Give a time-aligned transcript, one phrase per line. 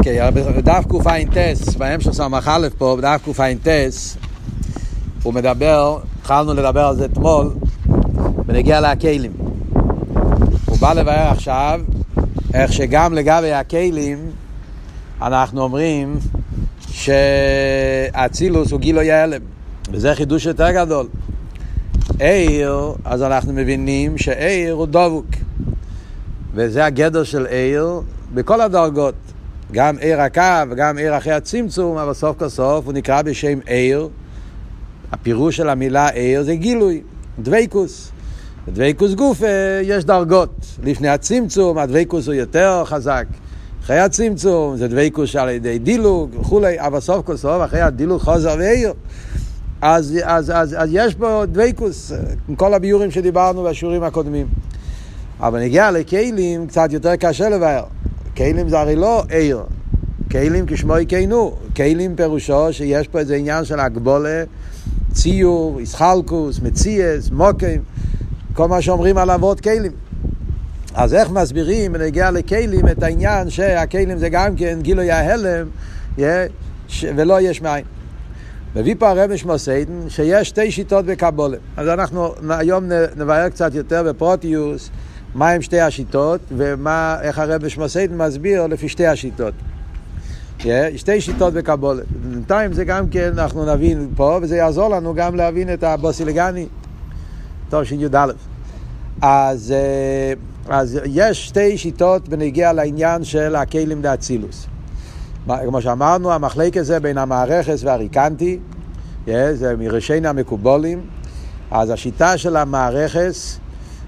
[0.00, 3.68] אוקיי, בדף קע"ט, בהמשך ס"א פה, בדף קע"ט,
[5.22, 7.50] הוא מדבר, התחלנו לדבר על זה אתמול,
[8.46, 9.32] ונגיע לכלים.
[10.66, 11.80] הוא בא לבאר עכשיו
[12.54, 14.18] איך שגם לגבי הכלים
[15.22, 16.18] אנחנו אומרים
[16.90, 19.42] שאצילוס הוא גילוי ההלם,
[19.92, 21.06] וזה חידוש יותר גדול.
[22.20, 25.26] עיר, אז אנחנו מבינים שעיר הוא דבוק,
[26.54, 28.00] וזה הגדר של אור
[28.34, 29.29] בכל הדרגות.
[29.72, 34.08] גם אור הקו וגם אור אחרי הצמצום, אבל סוף כל סוף הוא נקרא בשם אור.
[35.12, 37.02] הפירוש של המילה אור זה גילוי,
[37.38, 38.12] דביקות.
[38.68, 39.42] דביקות גופא
[39.82, 40.66] יש דרגות.
[40.82, 43.26] לפני הצמצום הדביקות הוא יותר חזק.
[43.84, 48.54] אחרי הצמצום זה דביקות על ידי דילוג וכולי, אבל סוף כל סוף אחרי הדילוג חוזר
[48.58, 48.92] ואור.
[49.80, 52.12] אז, אז, אז, אז יש פה דביקות,
[52.48, 54.46] עם כל הביורים שדיברנו בשיעורים הקודמים.
[55.40, 57.84] אבל נגיע לכלים קצת יותר קשה לבאר.
[58.36, 59.62] כלים זה הרי לא עיר,
[60.30, 64.44] כלים כשמו יקיינו, כלים פירושו שיש פה איזה עניין של הגבולה,
[65.12, 67.82] ציור, איסחלקוס, מציאס, מוקים,
[68.54, 69.92] כל מה שאומרים על אבות כלים.
[70.94, 75.66] אז איך מסבירים בנגיע לכלים את העניין שהכלים זה גם כן גילוי ההלם
[77.02, 77.84] ולא יש מאין.
[78.76, 81.56] מביא פה הרב משמוסיידן שיש שתי שיטות בקבולה.
[81.76, 82.84] אז אנחנו היום
[83.16, 84.90] נבהר קצת יותר בפרוטיוס
[85.34, 89.54] מהם שתי השיטות, ואיך הרב שמסיידן מסביר לפי שתי השיטות.
[90.96, 92.02] שתי שיטות בקבולה.
[92.22, 96.66] בינתיים זה גם כן, אנחנו נבין פה, וזה יעזור לנו גם להבין את הבוסילגני,
[97.70, 98.32] תשי"א.
[99.22, 100.32] אז, אה,
[100.68, 104.66] אז יש שתי שיטות בנגיע לעניין של הכלים דאצילוס.
[105.46, 108.58] כמו שאמרנו, המחלקת זה בין המערכס והריקנטי,
[109.26, 111.00] זה מראשינו המקובולים.
[111.70, 113.58] אז השיטה של המערכס,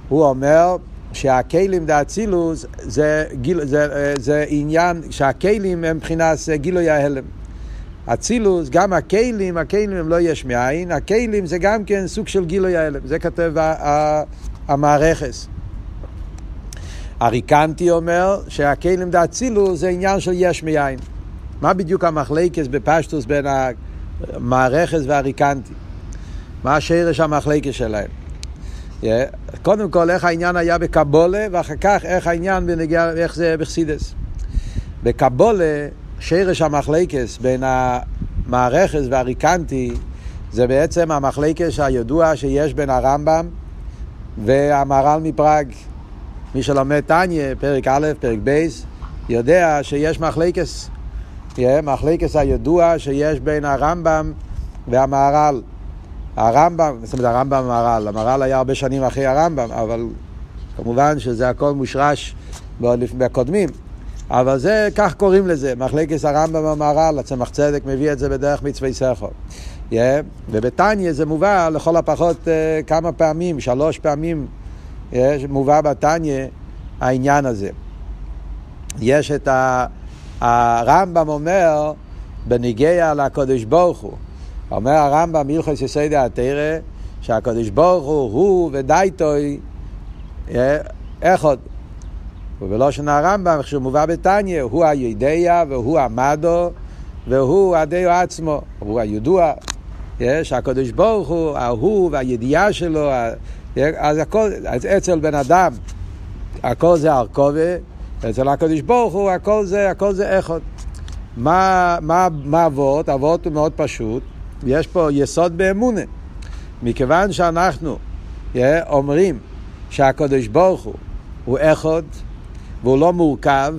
[0.08, 0.76] הוא אומר,
[1.12, 7.24] שהכלים דאצילוס זה, גיל, זה, זה עניין שהכלים הם מבחינת גילוי ההלם.
[8.06, 12.76] אצילוס, גם הכלים, הכלים הם לא יש מאין, הכלים זה גם כן סוג של גילוי
[12.76, 13.52] ההלם, זה כתב
[14.68, 15.48] המערכס.
[17.22, 20.98] אריקנטי אומר שהכלים דאצילוס זה עניין של יש מאין.
[21.60, 23.46] מה בדיוק המחלקס בפשטוס בין
[24.32, 25.72] המערכס והריקנטי?
[26.64, 28.21] מה השרש המחלקס שלהם?
[29.02, 29.06] Yeah.
[29.62, 34.14] קודם כל, איך העניין היה בקבולה, ואחר כך איך העניין בנגיע, איך זה בחסידס.
[35.02, 35.88] בקבולה,
[36.20, 39.92] שרש המחלקס בין המערכס והריקנטי,
[40.52, 43.48] זה בעצם המחלקס הידוע שיש בין הרמב"ם
[44.44, 45.72] והמהר"ל מפראג.
[46.54, 48.66] מי שלומד טניה, פרק א', פרק ב',
[49.28, 50.90] יודע שיש מחלקס.
[51.56, 54.32] Yeah, מחלקס הידוע שיש בין הרמב"ם
[54.88, 55.62] והמהר"ל.
[56.36, 60.06] הרמב"ם, זאת אומרת הרמב"ם המהר"ל, המהר"ל היה הרבה שנים אחרי הרמב"ם, אבל
[60.76, 62.34] כמובן שזה הכל מושרש
[63.18, 63.68] בקודמים.
[64.30, 68.94] אבל זה, כך קוראים לזה, מחלקת הרמב"ם המהר"ל, הצמח צדק מביא את זה בדרך מצווי
[68.94, 69.28] סכו.
[69.90, 69.94] Yeah,
[70.50, 74.46] ובתניא זה מובא לכל הפחות uh, כמה פעמים, שלוש פעמים
[75.12, 75.16] yeah,
[75.48, 76.46] מובא בתניא
[77.00, 77.68] העניין הזה.
[79.00, 79.86] יש את ה...
[80.40, 81.92] הרמב"ם אומר
[82.46, 84.12] בניגיע לקודש ברוך הוא.
[84.72, 86.78] אומר הרמב"ם הלכות יסודי התרא,
[87.20, 89.58] שהקדוש ברוך הוא, הוא ודייטוי,
[91.22, 91.56] אחד.
[92.60, 96.70] ובלושן הרמב"ם, איך שהוא מובא בתניא, הוא הידיע והוא המדו
[97.28, 99.52] והוא הדיו עצמו, הוא הידוע.
[100.42, 103.10] שהקדוש ברוך הוא, ההוא והידיעה שלו,
[103.96, 105.72] אז הכל, אז אצל בן אדם,
[106.62, 107.76] הכל זה ארכובה,
[108.30, 110.60] אצל הקדוש ברוך הוא, הכל זה, הכל זה אחד.
[111.36, 113.08] מה, מה, מה אבות?
[113.08, 114.22] אבות הוא מאוד פשוט.
[114.66, 116.00] יש פה יסוד באמונה.
[116.82, 117.98] מכיוון שאנחנו
[118.54, 118.58] yeah,
[118.88, 119.38] אומרים
[119.90, 120.94] שהקדוש ברוך הוא
[121.44, 122.02] הוא אחד
[122.82, 123.74] והוא לא מורכב,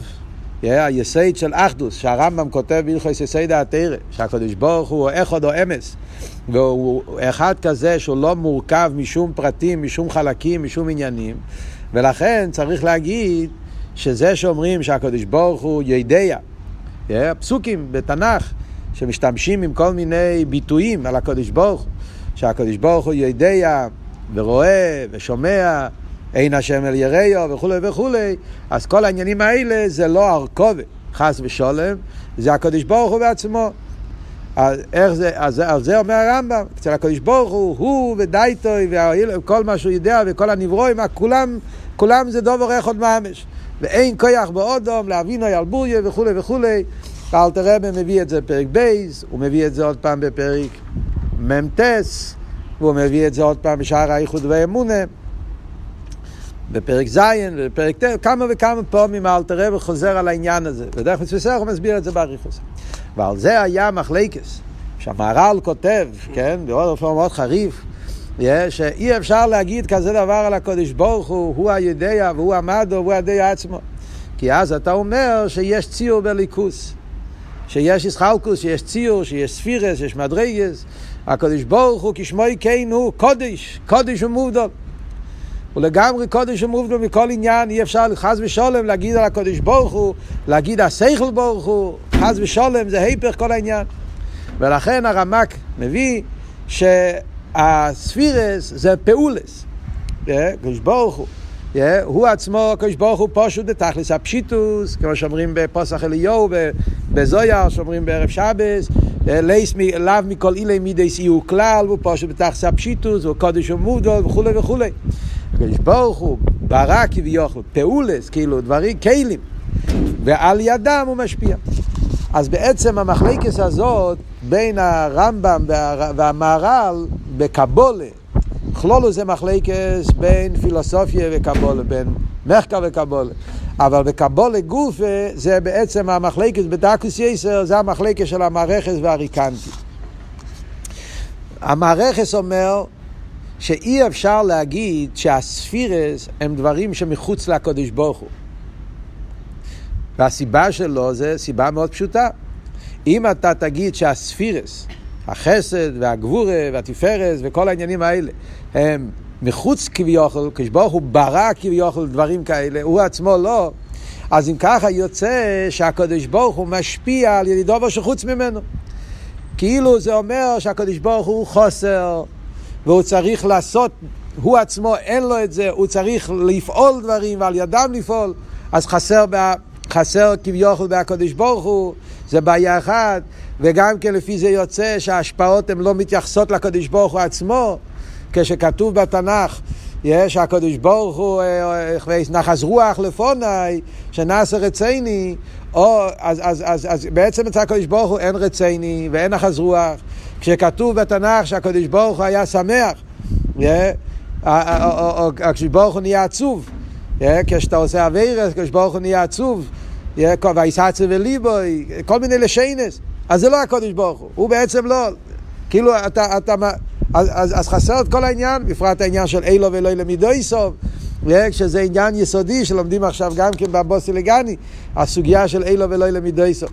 [0.64, 5.96] yeah, היסד של אחדוס, שהרמב"ם כותב בהלכות יסד התרא, שהקדוש ברוך הוא אחד או אמס,
[6.50, 11.36] והוא אחד כזה שהוא לא מורכב משום פרטים, משום חלקים, משום עניינים,
[11.94, 13.50] ולכן צריך להגיד
[13.96, 16.38] שזה שאומרים שהקדוש ברוך הוא יודע,
[17.10, 18.54] yeah, פסוקים בתנ"ך,
[18.94, 21.90] שמשתמשים עם כל מיני ביטויים על הקדוש ברוך הוא,
[22.36, 23.88] שהקדוש ברוך הוא יודע
[24.34, 25.88] ורואה ושומע,
[26.34, 28.36] אין השם לא יראה וכולי וכולי,
[28.70, 31.96] אז כל העניינים האלה זה לא הרכבה, חס ושלום,
[32.38, 33.72] זה הקדוש ברוך הוא בעצמו.
[34.56, 38.88] אז איך זה, אז על זה אומר הרמב"ם, אצל הקדוש ברוך הוא, הוא ודעתו
[39.36, 41.60] וכל מה שהוא יודע וכל הנבראים, כולם,
[41.96, 43.46] כולם זה דבר אחד ממש.
[43.82, 46.84] ואין כוח באדם להבינו על בוריו וכולי וכולי.
[47.34, 50.70] ואלטער רבי מביא את זה בפרק ב', הוא מביא את זה עוד פעם בפרק
[51.40, 51.80] מ"ט,
[52.82, 55.04] והוא מביא את זה עוד פעם בשער האיחוד והאמונה.
[56.72, 57.20] בפרק ז'
[57.52, 60.86] ובפרק ט', כמה וכמה פעמים אלתר רבי חוזר על העניין הזה.
[60.96, 62.60] ודרך מצווה הוא מסביר את זה באריכוס.
[63.18, 64.62] ועל זה היה מחלקס,
[65.00, 67.82] שהמהר"ל כותב, כן, בעוד אופן מאוד חריף,
[68.70, 73.52] שאי אפשר להגיד כזה דבר על הקודש ברוך הוא, הוא הידע והוא המדו והוא הידע
[73.52, 73.80] עצמו.
[74.38, 76.94] כי אז אתה אומר שיש ציור בליכוס,
[77.74, 80.86] שיש ישחלקוס, שיש ציור, שיש ספירס, שיש מדרגס.
[81.28, 84.68] הקודש ברוך הוא כשמוי כן הוא קודש, קודש ומובדל.
[85.74, 90.14] הוא לגמרי קודש ומובדל מכל עניין, אי אפשר חס ושולם להגיד על הקודש ברוך הוא,
[90.48, 93.86] להגיד השכל ברוך הוא, חס ושולם זה היפך כל העניין.
[94.58, 96.22] ולכן הרמק מביא
[96.68, 99.66] שהספירס זה פעולס,
[100.62, 101.28] קודש ברוך הוא.
[101.76, 106.50] Yeah, הוא עצמו, הקדוש ברוך הוא פשוט בתכלס הפשיטוס, כמו שאומרים בפוסח אליהו,
[107.12, 108.88] בזויר, שאומרים בערב שבס,
[109.26, 114.58] לייס לאו מכל אילי מידי סיור כלל, והוא פשוט בתכלס הפשיטוס, והוא קודש ומודו וכולי
[114.58, 114.90] וכולי.
[115.54, 119.40] הקדוש ברוך הוא ברא כביכול, פעולס, כאילו דברים, כלים,
[120.24, 121.56] ועל ידם הוא משפיע.
[122.34, 124.18] אז בעצם המחלקס הזאת
[124.50, 125.66] בין הרמב"ם
[126.16, 127.06] והמהר"ל
[127.38, 128.23] בקבולה
[128.74, 132.08] כלולו זה מחלקס בין פילוסופיה וקבולה, בין
[132.46, 133.32] מחקר וקבולה.
[133.80, 134.96] אבל בקבולה גוף
[135.34, 139.70] זה בעצם המחלקס בדקוס יסר, זה המחלקס של המערכס והריקנטי.
[141.62, 142.84] המערכס אומר
[143.60, 148.30] שאי אפשר להגיד שהספירס הם דברים שמחוץ לקודש ברוך הוא.
[150.20, 152.28] והסיבה שלו זה סיבה מאוד פשוטה.
[153.08, 154.88] אם אתה תגיד שהספירס
[155.28, 158.32] החסד והגבורה והתפארת וכל העניינים האלה
[158.74, 159.10] הם
[159.42, 163.72] מחוץ כביכול, כשברוך הוא ברא כביכול דברים כאלה, הוא עצמו לא,
[164.32, 168.60] אז אם ככה יוצא שהקדוש ברוך הוא משפיע על ידידו שחוץ ממנו.
[169.58, 172.24] כאילו זה אומר שהקדוש ברוך הוא חוסר,
[172.86, 173.92] והוא צריך לעשות,
[174.42, 178.34] הוא עצמו אין לו את זה, הוא צריך לפעול דברים ועל ידם לפעול,
[178.72, 179.26] אז חסר,
[179.90, 181.94] חסר כביכול בהקדוש ברוך הוא,
[182.34, 183.22] זה בעיה אחת.
[183.60, 187.78] וגם כן לפי זה יוצא שההשפעות הן לא מתייחסות לקדוש ברוך הוא עצמו,
[188.34, 189.60] כשכתוב בתנ"ך
[190.04, 193.82] יש הקדוש ברוך הוא, אה, אה, נחס רוח לפוני,
[194.12, 195.36] שנעשה רציני,
[195.74, 200.00] או, אז, אז, אז, אז בעצם אצל הקדוש ברוך הוא אין רציני ואין נחס רוח.
[200.40, 202.94] כשכתוב בתנ"ך שהקדוש ברוך הוא היה שמח,
[204.44, 206.70] הקדוש ברוך הוא נהיה עצוב.
[207.48, 209.70] כשאתה עושה אביירס, הקדוש ברוך הוא נהיה עצוב.
[210.56, 213.00] ויסעצה וליבוי, כל מיני לשיינס.
[213.30, 215.10] אז זה לא הקודש ברוך הוא, הוא בעצם לא,
[215.70, 216.56] כאילו אתה, אתה,
[217.14, 220.74] אז, אז, אז חסר את כל העניין, בפרט העניין של אילו ואלוהי למידוי סוף,
[221.52, 224.56] שזה עניין יסודי שלומדים עכשיו גם כן בבוסי לגני,
[224.96, 226.70] הסוגיה של אילו ואלוהי למידוי סוף.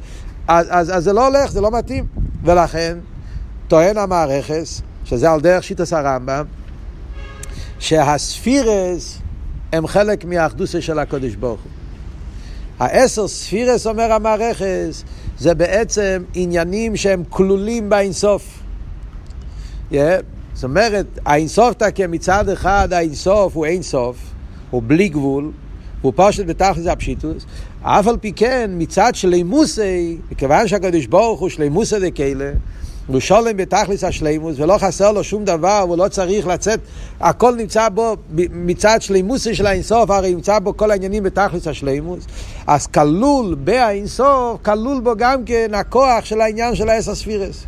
[0.49, 2.05] אז, אז, אז זה לא הולך, זה לא מתאים.
[2.45, 2.99] ולכן,
[3.69, 6.45] טוען המערכס, שזה על דרך שיטס הרמב"ם,
[7.79, 9.19] שהספירס
[9.73, 11.80] הם חלק מהאחדוסה של הקודש ברוך הוא.
[12.81, 15.05] העשר ספירס, אומר המערכס,
[15.39, 18.59] זה בעצם עניינים שהם כלולים באינסוף.
[19.93, 19.95] Yeah.
[20.55, 24.17] זאת אומרת, האינסוף תקה מצד אחד האינסוף הוא אינסוף,
[24.71, 25.53] הוא בלי גבול,
[26.03, 27.47] הוא פשוט בתכלס הפשיטוס,
[27.83, 32.51] אף על פי כן מצד שלימוסי, מכיוון שהקדוש ברוך הוא שלימוסי דקיילה,
[33.07, 36.81] הוא שולם בתכלס השלימוס ולא חסר לו שום דבר, הוא לא צריך לצאת,
[37.21, 38.17] הכל נמצא בו
[38.51, 42.25] מצד שלימוסי של האינסוף, הרי נמצא בו כל העניינים בתכלס השלימוס,
[42.67, 47.65] אז כלול באינסוף, כלול בו גם כן הכוח של העניין של העשר ספירות.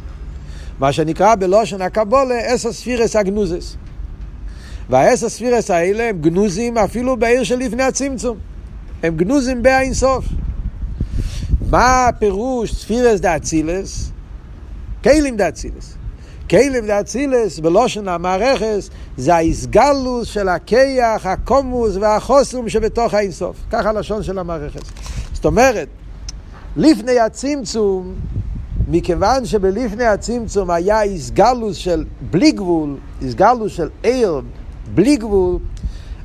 [0.79, 3.77] מה שנקרא בלשון הקבלה עשר ספירות הגנוזות.
[4.91, 8.37] והעשר ספירות האלה הם גנוזים אפילו באור שלפני הצמצום.
[9.03, 10.25] הם גנוזים באינסוף.
[11.71, 14.12] מה הפירוש ספירות דאצילות?
[15.03, 15.95] כלים דאצילות.
[16.51, 23.57] כלים דאצילות בלשון המערכת זה ההתגלות של הכוח, הכמוס והחתום שבתוך האינסוף.
[23.71, 24.83] ככה הלשון של המערכת.
[25.33, 25.89] זאת אומרת,
[26.77, 28.15] לפני הצמצום,
[28.89, 34.41] מכיוון שבלפני הצמצום היה איסגלוס של בלי גבול, איסגלוס של עיר
[34.95, 35.59] בלי גבול,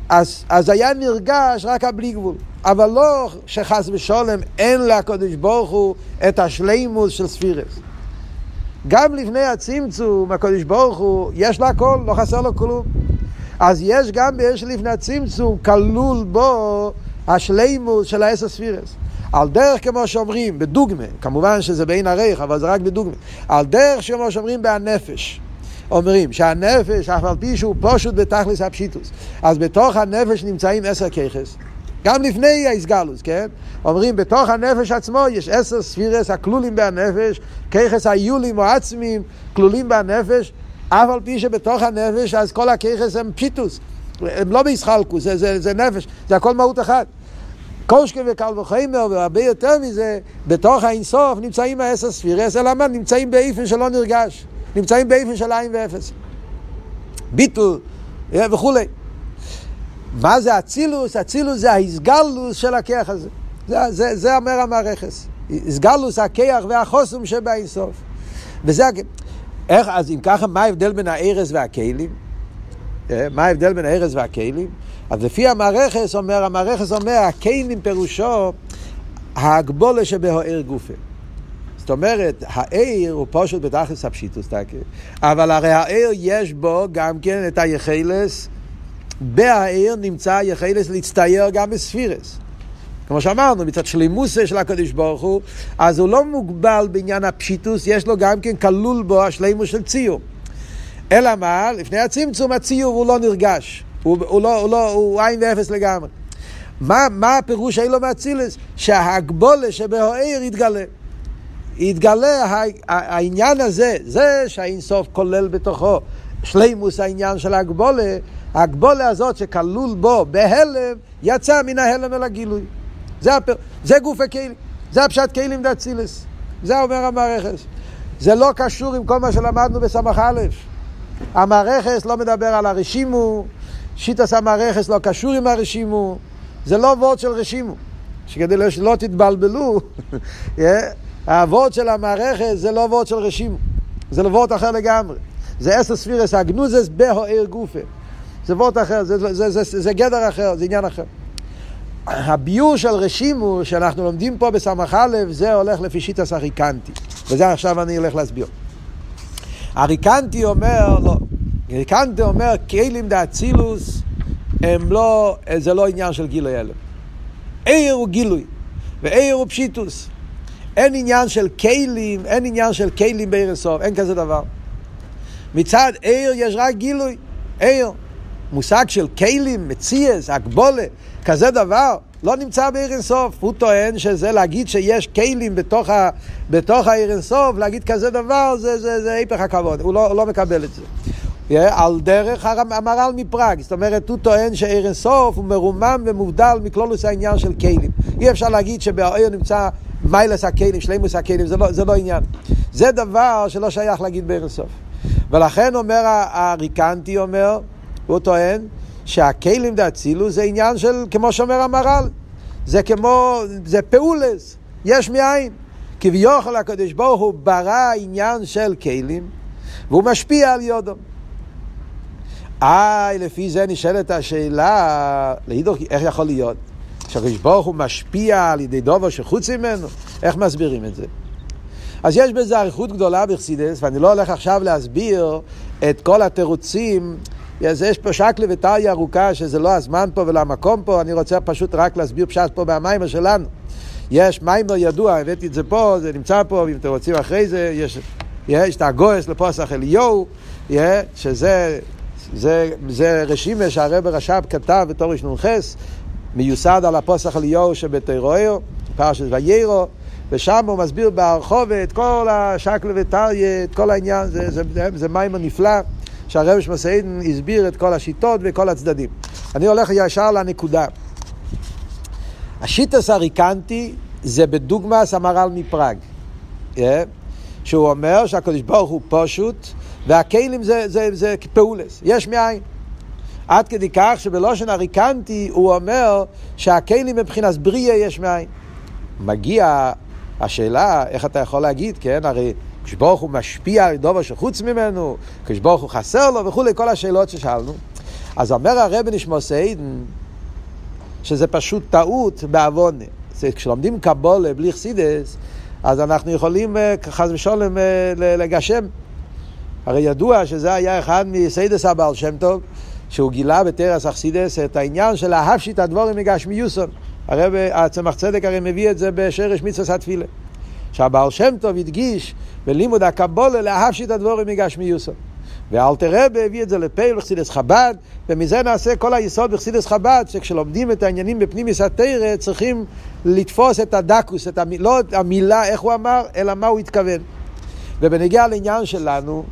[0.10, 2.36] אז, אז היה נרגש רק הבלי גבול.
[2.66, 5.96] אבל לא שחס ושולם אין לקדוש ברוך הוא
[6.28, 7.80] את השלימוס של ספירס.
[8.88, 12.84] גם לפני הצמצום, הקדוש ברוך הוא, יש לה הכל, לא חסר לו כלום.
[13.60, 16.94] אז יש גם באש לפני הצמצום, כלול בו
[17.27, 18.96] השלימוס של העשר ספירס.
[19.34, 23.13] על דרך כמו שאומרים, בדוגמה, כמובן שזה בעין הריח, אבל זה רק בדוגמה,
[23.48, 25.41] על דרך כמו שאומרים בהנפש.
[25.91, 31.58] אומרים שהנפש, אף על פי שהוא פשוט בתכלס הפשיטוס, אז בתוך הנפש נמצאים עשר ככס.
[32.08, 33.48] גם לפני האיסגלוס, כן?
[33.86, 39.24] אומרים, בתוך הנפש עצמו יש עשר ספירס הכלולים בהנפש, ככס היולים או עצמים
[39.54, 40.54] כלולים בהנפש,
[40.90, 43.80] אף על פי שבתוך הנפש אז כל הככס הם פשיטוס.
[44.22, 47.08] הם לא בישחלקוס, זה, זה, זה נפש, זה הכל מהות אחת.
[47.88, 52.88] קושקה וקל וחיימר, והרבה יותר מזה, בתוך האינסוף נמצאים העשר ספירס, אלא מה?
[52.88, 54.46] נמצאים באיפן שלא נרגש.
[54.76, 56.12] נמצאים באיפן של עין ואפס.
[57.32, 57.80] ביטול
[58.34, 58.86] אה, וכולי.
[60.14, 61.16] מה זה אצילוס?
[61.16, 63.30] אצילוס זה ההסגלוס של הכיח הזה.
[63.68, 65.28] זה, זה, זה אומר המערכס.
[65.68, 67.96] הסגלוס, הכיח והחוסום שבאינסוף.
[68.66, 68.84] וזה,
[69.70, 72.10] איך, אז אם ככה, מה ההבדל בין הארז והכלים?
[73.12, 74.68] אה, מה ההבדל בין הארז והכלים?
[75.10, 78.54] אז לפי המערכס אומר, המערכס אומר, הכלים פירושו
[79.36, 80.94] ההגבולה שבהוער גופה.
[81.78, 84.48] זאת אומרת, העיר הוא פשוט בתכלס הפשיטוס,
[85.22, 88.50] אבל הרי העיר יש בו גם כן את היחלס,
[89.22, 92.38] בהעיר נמצא היחלס להצטייר גם בספירס.
[93.08, 95.42] כמו שאמרנו, מצד שלימוסה של הקדוש ברוך הוא,
[95.78, 100.20] אז הוא לא מוגבל בעניין הפשיטוס, יש לו גם כן כלול בו השלימוס של ציור.
[101.12, 101.72] אלא מה?
[101.72, 103.84] לפני הצמצום הציור הוא לא נרגש.
[104.04, 106.10] הוא, הוא, לא, הוא, לא, הוא עין ואפס לגמרי.
[106.82, 108.58] מה, מה הפירוש האילו מאצילס?
[108.76, 110.84] שההגבולה שבהוער יתגלה.
[111.78, 116.00] יתגלה העניין הזה, זה שהאינסוף כולל בתוכו
[116.44, 118.18] שלימוס העניין של ההגבולה,
[118.58, 122.62] ההגבולה הזאת שכלול בו בהלם, יצא מן ההעלם אל הגילוי.
[123.22, 123.54] זה, הפר...
[123.84, 124.54] זה גוף הכלים,
[124.92, 126.26] זה הפשט כלים דאצילות.
[126.64, 127.56] זה אומר המערכת.
[128.20, 130.42] זה לא קשור עם כל מה שלמדנו בסמך א'.
[131.34, 133.46] המערכת לא מדבר על הרשימו,
[133.96, 136.18] שיטת המערכת לא קשור עם הרשימו,
[136.66, 137.76] זה לא וואָרט של רשימו.
[138.28, 139.80] שכדי שלא תתבלבלו,
[141.28, 143.58] ה וואָרט של המערכת זה לא וואָרט של רשימו,
[144.12, 145.18] זה לא וואָרט אחר לגמרי.
[145.60, 147.80] זה עשר ספירות הגנוזות במאור גופא.
[148.48, 151.04] זה וורד אחר, זה, זה, זה, זה, זה גדר אחר, זה עניין אחר.
[152.08, 156.92] הביור של רשימו שאנחנו לומדים פה בסמך א', זה הולך לפי שיטס הריקנטי.
[157.30, 158.46] וזה עכשיו אני הולך להסביר.
[159.74, 161.16] הריקנטי אומר, לא,
[161.70, 164.01] ריקנטי אומר, כלים דאצילוס
[164.63, 166.75] הם לא, זה לא עניין של גילוי הלם.
[167.66, 168.44] עיר הוא גילוי,
[169.04, 170.10] ועיר הוא פשיטוס.
[170.77, 174.44] אין עניין של כלים, אין עניין של כלים בעיר הסוף, אין כזה דבר.
[175.56, 177.18] מצד עיר יש רק גילוי,
[177.60, 177.92] עיר.
[178.51, 180.84] מושג של כלים, מציאס, הגבולה,
[181.25, 183.36] כזה דבר, לא נמצא בעיר אינסוף.
[183.39, 186.10] הוא טוען שזה להגיד שיש כלים בתוך, ה,
[186.50, 190.63] בתוך העיר אינסוף, להגיד כזה דבר, זה, זה, זה היפך הכבוד, הוא לא, לא מקבל
[190.63, 190.82] את זה.
[191.50, 197.06] Yeah, על דרך המהר"ל מפראג, זאת אומרת, הוא טוען שעיר אינסוף הוא מרומם ומובדל מכלולוס
[197.06, 197.92] העניין של כלים.
[198.22, 199.70] אי אפשר להגיד שבעיר נמצא
[200.04, 202.24] מיילס הכלים, שלימוס הכלים, זה לא, זה לא עניין.
[202.74, 204.70] זה דבר שלא שייך להגיד בעיר אינסוף.
[205.32, 206.01] ולכן אומר
[206.32, 207.60] הריקנטי, אומר,
[208.08, 208.68] הוא טוען
[209.06, 212.10] שהכלים דאצילו זה עניין של, כמו שאומר המהר"ל,
[212.66, 215.52] זה כמו, זה פעולס, יש מאין.
[216.00, 219.30] כביכול הקדוש ברוך הוא ברא עניין של כלים,
[219.90, 220.96] והוא משפיע על יודו.
[222.62, 226.58] איי, לפי זה נשאלת השאלה, להידור, איך יכול להיות?
[227.08, 229.88] שהקדוש ברוך הוא משפיע על ידי דובר שחוץ ממנו?
[230.24, 231.06] איך מסבירים את זה?
[232.04, 235.42] אז יש בזה אריכות גדולה בחסידס, ואני לא הולך עכשיו להסביר
[235.90, 237.18] את כל התירוצים
[237.66, 241.40] אז יש פה שקלה וטריה ארוכה, שזה לא הזמן פה ולא המקום פה, אני רוצה
[241.42, 243.46] פשוט רק להסביר פשט פה מהמיימר שלנו.
[244.12, 247.72] יש מיימר ידוע, הבאתי את זה פה, זה נמצא פה, ואם אתם רוצים אחרי זה,
[247.74, 248.00] יש,
[248.48, 250.26] יש את הגויס לפוסח אליהו,
[251.16, 251.80] שזה
[252.34, 255.46] זה, זה רשימה שהרב רש"ב כתב בתור נ"ח,
[256.36, 258.58] מיוסד על הפוסח אליהו שבתירואיו,
[258.96, 259.88] פרשת ויירו,
[260.30, 265.10] ושם הוא מסביר בהרחוב את כל השקלה וטריה, את כל העניין, זה, זה, זה, זה
[265.10, 265.80] מיימר נפלא.
[266.28, 269.10] שהרב שמסעידן הסביר את כל השיטות וכל הצדדים.
[269.56, 270.86] אני הולך ישר לנקודה.
[272.62, 273.94] השיטס הריקנטי
[274.24, 275.98] זה בדוגמאס המהר"ל מפראג.
[276.76, 276.80] Yeah.
[277.64, 279.68] שהוא אומר שהקדוש ברוך הוא פשוט,
[280.08, 282.60] והכלים זה, זה, זה פעולס, יש מאין.
[283.48, 286.24] עד כדי כך שבלושן הריקנטי הוא אומר
[286.58, 288.48] שהכלים מבחינת בריאה יש מאין.
[289.20, 289.92] מגיע
[290.40, 292.20] השאלה, איך אתה יכול להגיד, כן?
[292.24, 292.54] הרי
[292.88, 297.74] כשברוך הוא משפיע על דובר שחוץ ממנו, כשברוך הוא חסר לו וכולי, כל השאלות ששאלנו.
[298.36, 299.98] אז אומר הרב נשמע סיידן,
[301.24, 303.06] שזה פשוט טעות בעוונה.
[303.56, 305.38] כשלומדים קבולה בלי חסידס,
[305.84, 308.86] אז אנחנו יכולים אה, חס ושלום אה, לגשם.
[309.86, 312.62] הרי ידוע שזה היה אחד מסיידס הבעל שם טוב,
[313.10, 316.89] שהוא גילה בתרס אכסידס את העניין של להפשיט הדבורים מגשמיוסון.
[317.27, 320.25] הרב הצמח צדק הרי מביא את זה בשרש מצווה התפילה.
[320.98, 322.36] שהבעל שם טוב הדגיש
[322.66, 325.12] בלימוד הקבולה להפשיט הדבורים מגשמיוסו.
[325.72, 327.96] ואלתר רבי הביא את זה לפייל בחסידס חב"ד,
[328.30, 332.86] ומזה נעשה כל היסוד בחסידס חב"ד, שכשלומדים את העניינים בפנימיס התרא, צריכים
[333.25, 337.22] לתפוס את הדקוס, את המיל, לא את המילה, איך הוא אמר, אלא מה הוא התכוון.
[338.00, 339.44] ובנגיע לעניין שלנו,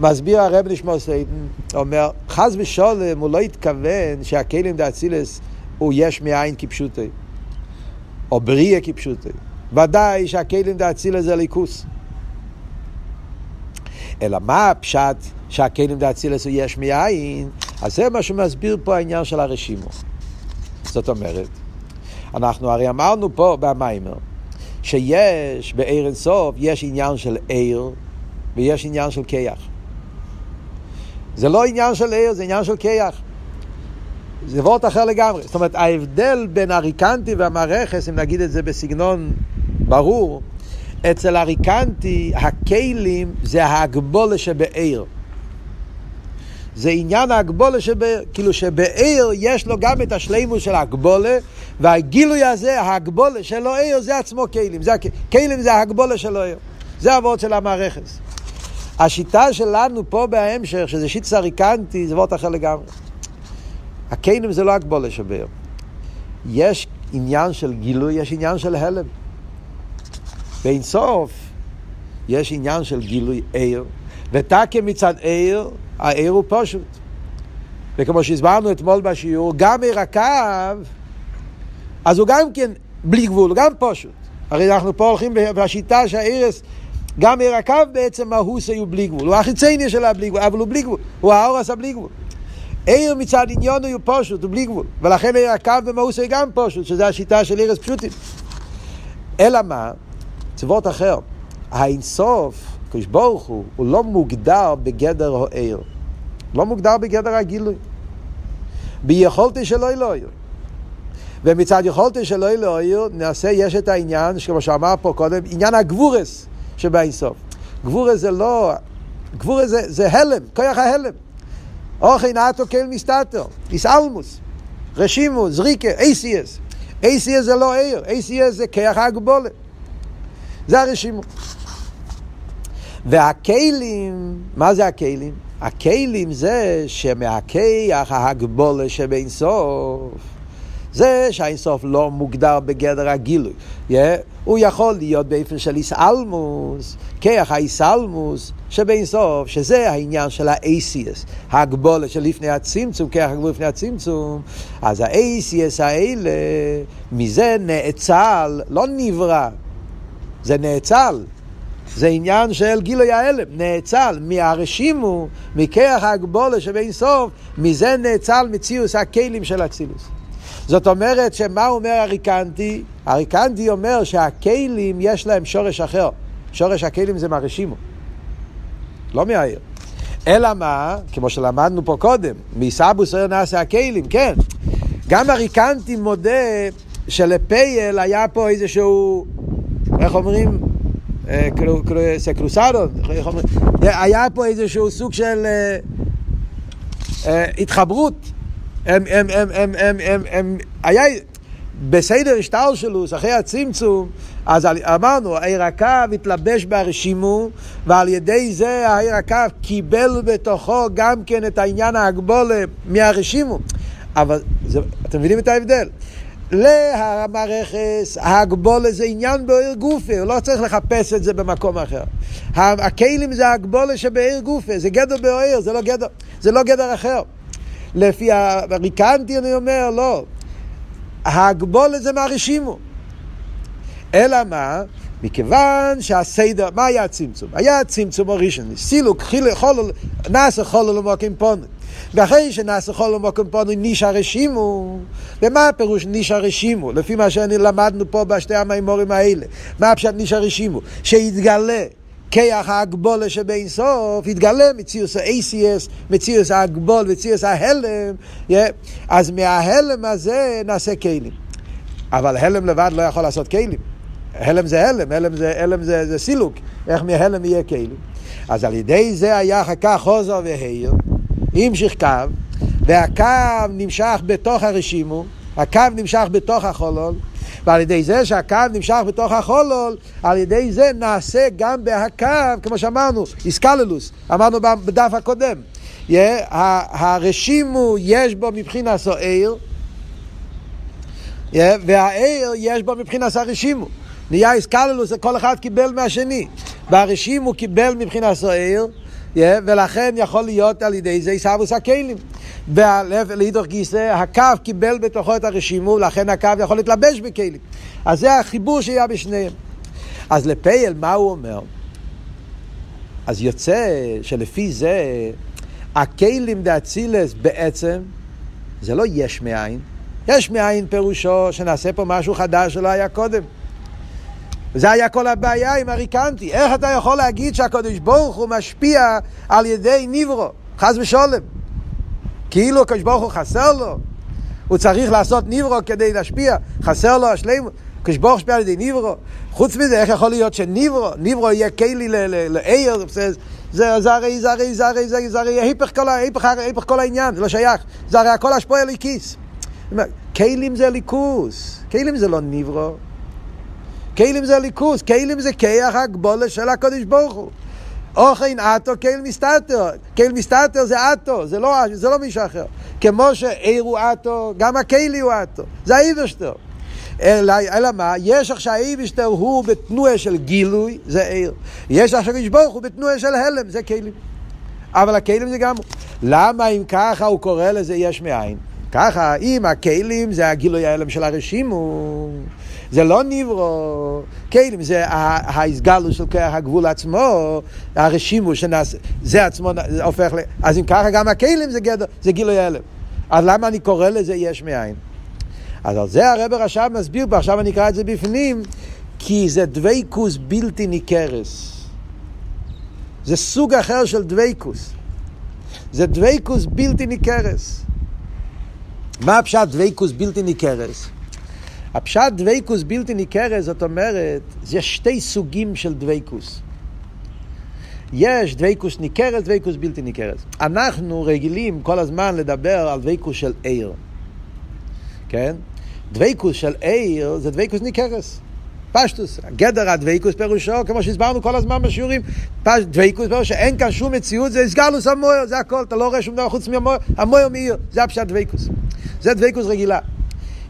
[0.00, 5.40] מסביר הרב נשמור סיידן, אומר, חס ושולם הוא לא התכוון שהכלים דאצילס
[5.78, 7.08] הוא יש מאין כפשוטי,
[8.32, 9.30] או בריאה כפשוטי.
[9.74, 11.84] ודאי שהכלים דאצילס זה ליכוס.
[14.22, 15.16] אלא מה הפשט
[15.48, 17.50] שהכלים דאצילס הוא יש מאין?
[17.82, 19.88] אז זה מה שמסביר פה העניין של הרשימו.
[20.84, 21.48] זאת אומרת,
[22.34, 24.14] אנחנו הרי אמרנו פה במיימר,
[24.82, 27.90] שיש בעיר אינסוף, יש עניין של עיר
[28.56, 29.58] ויש עניין של כיח.
[31.36, 33.22] זה לא עניין של עיר, זה עניין של כיח.
[34.46, 35.42] זה וורט אחר לגמרי.
[35.42, 39.32] זאת אומרת, ההבדל בין הריקנטי והמערכס, אם נגיד את זה בסגנון
[39.92, 40.42] ברור,
[41.10, 45.04] אצל הריקנטי, הכלים זה ההגבולה שבעיר.
[46.76, 51.38] זה עניין ההגבולה שבעיר, כאילו שבעיר יש לו גם את השלימוס של ההגבולה,
[51.80, 54.82] והגילוי הזה, ההגבולה שלו עיר, זה עצמו כלים.
[54.82, 54.92] זה,
[55.32, 56.58] כלים זה ההגבולה שלו עיר.
[57.00, 58.02] זה הוורד של המערכת.
[58.98, 62.84] השיטה שלנו פה בהמשך, שזה שיט סריקנטי, זה וורד אחר לגמרי.
[64.10, 65.46] הכלים זה לא הגבולה שבעיר.
[66.50, 69.21] יש עניין של גילוי, יש עניין של הלם.
[70.64, 71.30] באין סוף
[72.28, 73.84] יש עניין של גילוי עיר,
[74.32, 76.82] ותקה מצד עיר, העיר הוא פשוט.
[77.98, 80.20] וכמו שהסברנו אתמול בשיעור, גם עיר הקו,
[82.04, 82.70] אז הוא גם כן
[83.04, 84.12] בלי גבול, הוא גם פשוט.
[84.50, 86.62] הרי אנחנו פה הולכים בשיטה שהעירס,
[87.18, 89.26] גם עיר הקו בעצם מהוס הוא בלי גבול.
[89.26, 90.98] הוא החיצייני שלה בלי גבול, אבל הוא בלי גבול.
[91.20, 92.08] הוא האורס הבלי גבול.
[92.86, 94.86] עיר מצד עניון הוא פשוט, הוא בלי גבול.
[95.02, 98.10] ולכן עיר הקו במהוס הוא גם פשוט, שזה השיטה של עירס פשוטים.
[99.40, 99.90] אלא מה?
[100.62, 101.18] צוות אחר.
[101.70, 102.54] האינסוף,
[102.90, 105.80] קדוש ברוך הוא, הוא לא מוגדר בגדר העיר.
[106.54, 107.74] לא מוגדר בגדר הגילוי.
[109.02, 110.28] ביכולתי שלא אלוהיר.
[111.44, 117.36] ומצד יכולתי שלא אלוהיר, נעשה, יש את העניין, כמו שאמר פה קודם, עניין הגבורס שבאינסוף.
[117.84, 118.72] גבורס זה לא,
[119.38, 121.12] גבורס זה, זה הלם, כוח ההלם.
[122.00, 124.38] אוכי נאטו קל מסתתר, איסאלמוס,
[124.96, 126.58] רשימו, זריקה, אייסיאס.
[127.02, 129.52] אייסיאס זה לא עיר, אייסיאס זה כוח ההגבולת.
[130.68, 131.20] זה הרשימו.
[133.06, 135.34] והכלים, מה זה הכלים?
[135.60, 140.12] הכלים זה שמהכיח ההגבולה שבין סוף.
[140.92, 143.52] זה שהאינסוף לא מוגדר בגדר הגילוי.
[143.90, 143.94] Yeah,
[144.44, 152.48] הוא יכול להיות באופן של איסאלמוס, כיח האיסאלמוס שבאינסוף, שזה העניין של האייסיאס, ההגבולה לפני
[152.48, 154.42] הצמצום, כיח הגבולה לפני הצמצום,
[154.82, 156.30] אז האייסיאס האלה,
[157.12, 159.48] מזה נאצל, לא נברא,
[160.44, 161.24] זה נאצל.
[161.96, 169.44] זה עניין של גילוי ההלם, נאצל, מהרשימו, מכיח ההגבולה שבין סוף, מזה נאצל מציאוס הכלים
[169.44, 170.02] של אצילוס.
[170.66, 172.82] זאת אומרת, שמה אומר הריקנטי?
[173.06, 176.08] הריקנטי אומר שהכלים יש להם שורש אחר.
[176.52, 177.74] שורש הכלים זה מהרשימו,
[179.14, 179.58] לא מהעיר.
[180.26, 184.34] אלא מה, כמו שלמדנו פה קודם, מסבוס אוהר נעשה הכלים, כן.
[185.08, 186.30] גם הריקנטי מודה
[187.08, 189.26] שלפייל היה פה איזשהו,
[190.00, 190.58] איך אומרים?
[192.18, 192.92] סקרוסדון,
[193.82, 195.46] היה פה איזשהו סוג של
[197.58, 198.14] התחברות.
[198.86, 201.02] הם, הם, הם, הם, הם, הם, הם, היה
[201.90, 204.08] בסדר השטלשלוס, אחרי הצמצום,
[204.46, 207.48] אז אמרנו, העיר הקו התלבש ברשימו,
[207.86, 213.58] ועל ידי זה העיר הקו קיבל בתוכו גם כן את העניין ההגבולה מהרשימו.
[214.16, 215.88] אבל זה, אתם מבינים את ההבדל?
[216.52, 222.02] להמרכס, ההגבולה זה עניין בעיר גופה, הוא לא צריך לחפש את זה במקום אחר.
[222.56, 226.06] הכלים זה ההגבולה שבעיר גופה, זה גדר בעיר, זה לא גדר,
[226.40, 227.22] זה לא גדר אחר.
[227.94, 230.24] לפי הריקנטי אני אומר, לא.
[231.24, 232.78] ההגבולה זה מהרשימו.
[234.14, 234.82] אלא מה?
[235.22, 237.48] מכיוון שהסדר, מה היה הצמצום?
[237.52, 239.90] היה הצמצום הראשון, סילוק, חיל, חולל,
[240.30, 241.66] נעשה חולל למוקים פונו.
[242.14, 244.98] ואחרי שנעשה חולל למוקים פונו ניש הרשימו,
[245.42, 246.92] ומה הפירוש ניש הרשימו?
[246.92, 249.46] לפי מה שלמדנו פה בשתי המימורים האלה.
[249.78, 250.80] מה הפשט ניש הרשימו?
[251.02, 251.84] שיתגלה
[252.30, 258.14] כיח ההגבולה שבין סוף, יתגלה מציוס ה-ACS, מציוס ההגבול, מציוס ההלם,
[258.50, 258.54] yeah.
[259.08, 261.30] אז מההלם הזה נעשה כלים.
[262.12, 263.80] אבל הלם לבד לא יכול לעשות כלים.
[264.34, 266.54] הלם זה הלם, הלם זה, הלם זה, זה סילוק,
[266.88, 267.96] איך מהלם יהיה כלים.
[268.48, 270.92] אז על ידי זה היה אחר כך חוזר והעיר,
[271.54, 272.06] המשיך קו,
[272.80, 273.24] והקו
[273.70, 275.24] נמשך בתוך הרשימו,
[275.56, 277.14] הקו נמשך בתוך החולול,
[277.64, 283.24] ועל ידי זה שהקו נמשך בתוך החולול, על ידי זה נעשה גם בהקו, כמו שאמרנו,
[283.44, 285.56] איסקללוס, אמרנו בדף הקודם.
[286.08, 286.12] Yeah,
[286.90, 289.56] הרשימו יש בו מבחינת העיר,
[291.52, 293.88] yeah, והעיר יש בו מבחינת הרשימו.
[294.30, 296.46] נהיה איסקללוס, כל אחד קיבל מהשני.
[296.90, 298.86] והרשימו קיבל מבחינת העיר,
[299.36, 302.16] ולכן יכול להיות על ידי זה עיסאוווס הכלים.
[302.68, 307.58] ולהידוך גיסא, הקו קיבל בתוכו את הרשימו, ולכן הקו יכול להתלבש בכלים.
[308.04, 309.52] אז זה החיבור שהיה בשניהם.
[310.30, 311.60] אז לפייל, מה הוא אומר?
[313.26, 313.88] אז יוצא
[314.22, 315.04] שלפי זה,
[315.94, 318.02] הכלים דאצילס בעצם,
[318.82, 319.78] זה לא יש מאין.
[320.28, 323.42] יש מאין פירושו שנעשה פה משהו חדש שלא היה קודם.
[324.74, 326.52] וזה היה כל הבעיה עם הריקנטי.
[326.52, 331.40] איך אתה יכול להגיד שהקדוש ברוך הוא משפיע על ידי ניברו, חס ושולם?
[332.50, 333.98] כאילו הקדוש ברוך הוא חסר לו,
[334.68, 337.72] הוא צריך לעשות ניברו כדי להשפיע, חסר לו השלימות.
[338.02, 339.16] הקדוש ברוך הוא משפיע על ידי ניברו.
[339.52, 342.08] חוץ מזה, איך יכול להיות שניברו, ניברו יהיה כלי
[342.48, 343.32] לעיר, זה,
[343.72, 347.40] זה הרי, זה הרי, זה הרי, זה הרי ההיפך כל, ההיפך, ההיפך כל העניין, זה
[347.40, 347.82] לא שייך.
[348.08, 349.36] זה הרי הכל השפוע אליקיס.
[350.36, 352.94] כלים זה ליכוס, כלים זה לא ניברו.
[354.16, 357.50] כלים זה ליכוס, כלים זה כיח הגבולה של הקדוש ברוך הוא.
[358.16, 362.64] אוכן אטו קייל מסתתר, קייל מסתתר זה אטו, זה לא, זה לא מישהו אחר.
[363.00, 366.52] כמו שעיר הוא אטו, גם הקיילי הוא אטו, זה האיברשטר.
[367.22, 368.14] אלא, אלא מה?
[368.18, 371.52] יש עכשיו האיברשטר הוא בתנועה של גילוי, זה עיר.
[371.90, 374.12] יש עכשיו איש ברוך הוא בתנועה של הלם, זה כלים.
[374.94, 375.74] אבל הכלים זה גם...
[376.22, 378.56] למה אם ככה הוא קורא לזה יש מאין?
[378.92, 382.28] ככה, אם הכלים זה הגילוי ההלם של הרשימו,
[382.92, 387.62] זה לא ניברו, כלים זה ההסגלו של כוח הגבול עצמו,
[387.96, 390.38] הרשימו שנעשה, זה עצמו הופך ל...
[390.62, 392.80] אז אם ככה גם הכלים זה, גדר, זה גילוי ההלם.
[393.30, 394.94] אז למה אני קורא לזה יש מאין?
[395.84, 398.62] אז על זה הרב עכשיו מסביר פה, עכשיו אני אקרא את זה בפנים,
[399.18, 401.72] כי זה דבייקוס בלתי ניכרס.
[403.24, 404.90] זה סוג אחר של דביקות.
[405.92, 407.80] זה דביקות בלתי ניכרת.
[409.20, 411.11] מה הפשט דביקות בלתי ניכרת?
[411.94, 416.60] הפשט דביקות בלתי ניכרת, זאת אומרת, יש שתי סוגים של דביקות.
[418.12, 420.40] יש דביקות ניכרת, דביקות בלתי ניכרת.
[420.60, 423.92] אנחנו רגילים כל הזמן לדבר על דביקות של אור.
[425.28, 425.56] כן?
[426.12, 428.40] דביקות של אור זה דביקות ניכרת.
[428.92, 432.22] פשטות, גדר הדביקות פירושו, כמו שהסברנו כל הזמן בשיעורים,
[432.62, 436.22] פש, דביקות פירושו שאין כאן שום מציאות, זה התגלות המאור, זה הכל, אתה לא רואה
[436.22, 438.68] שום דבר חוץ מהמאור, המאור מאיר, זה הפשט דביקות.
[439.20, 439.98] זה דביקות רגילה.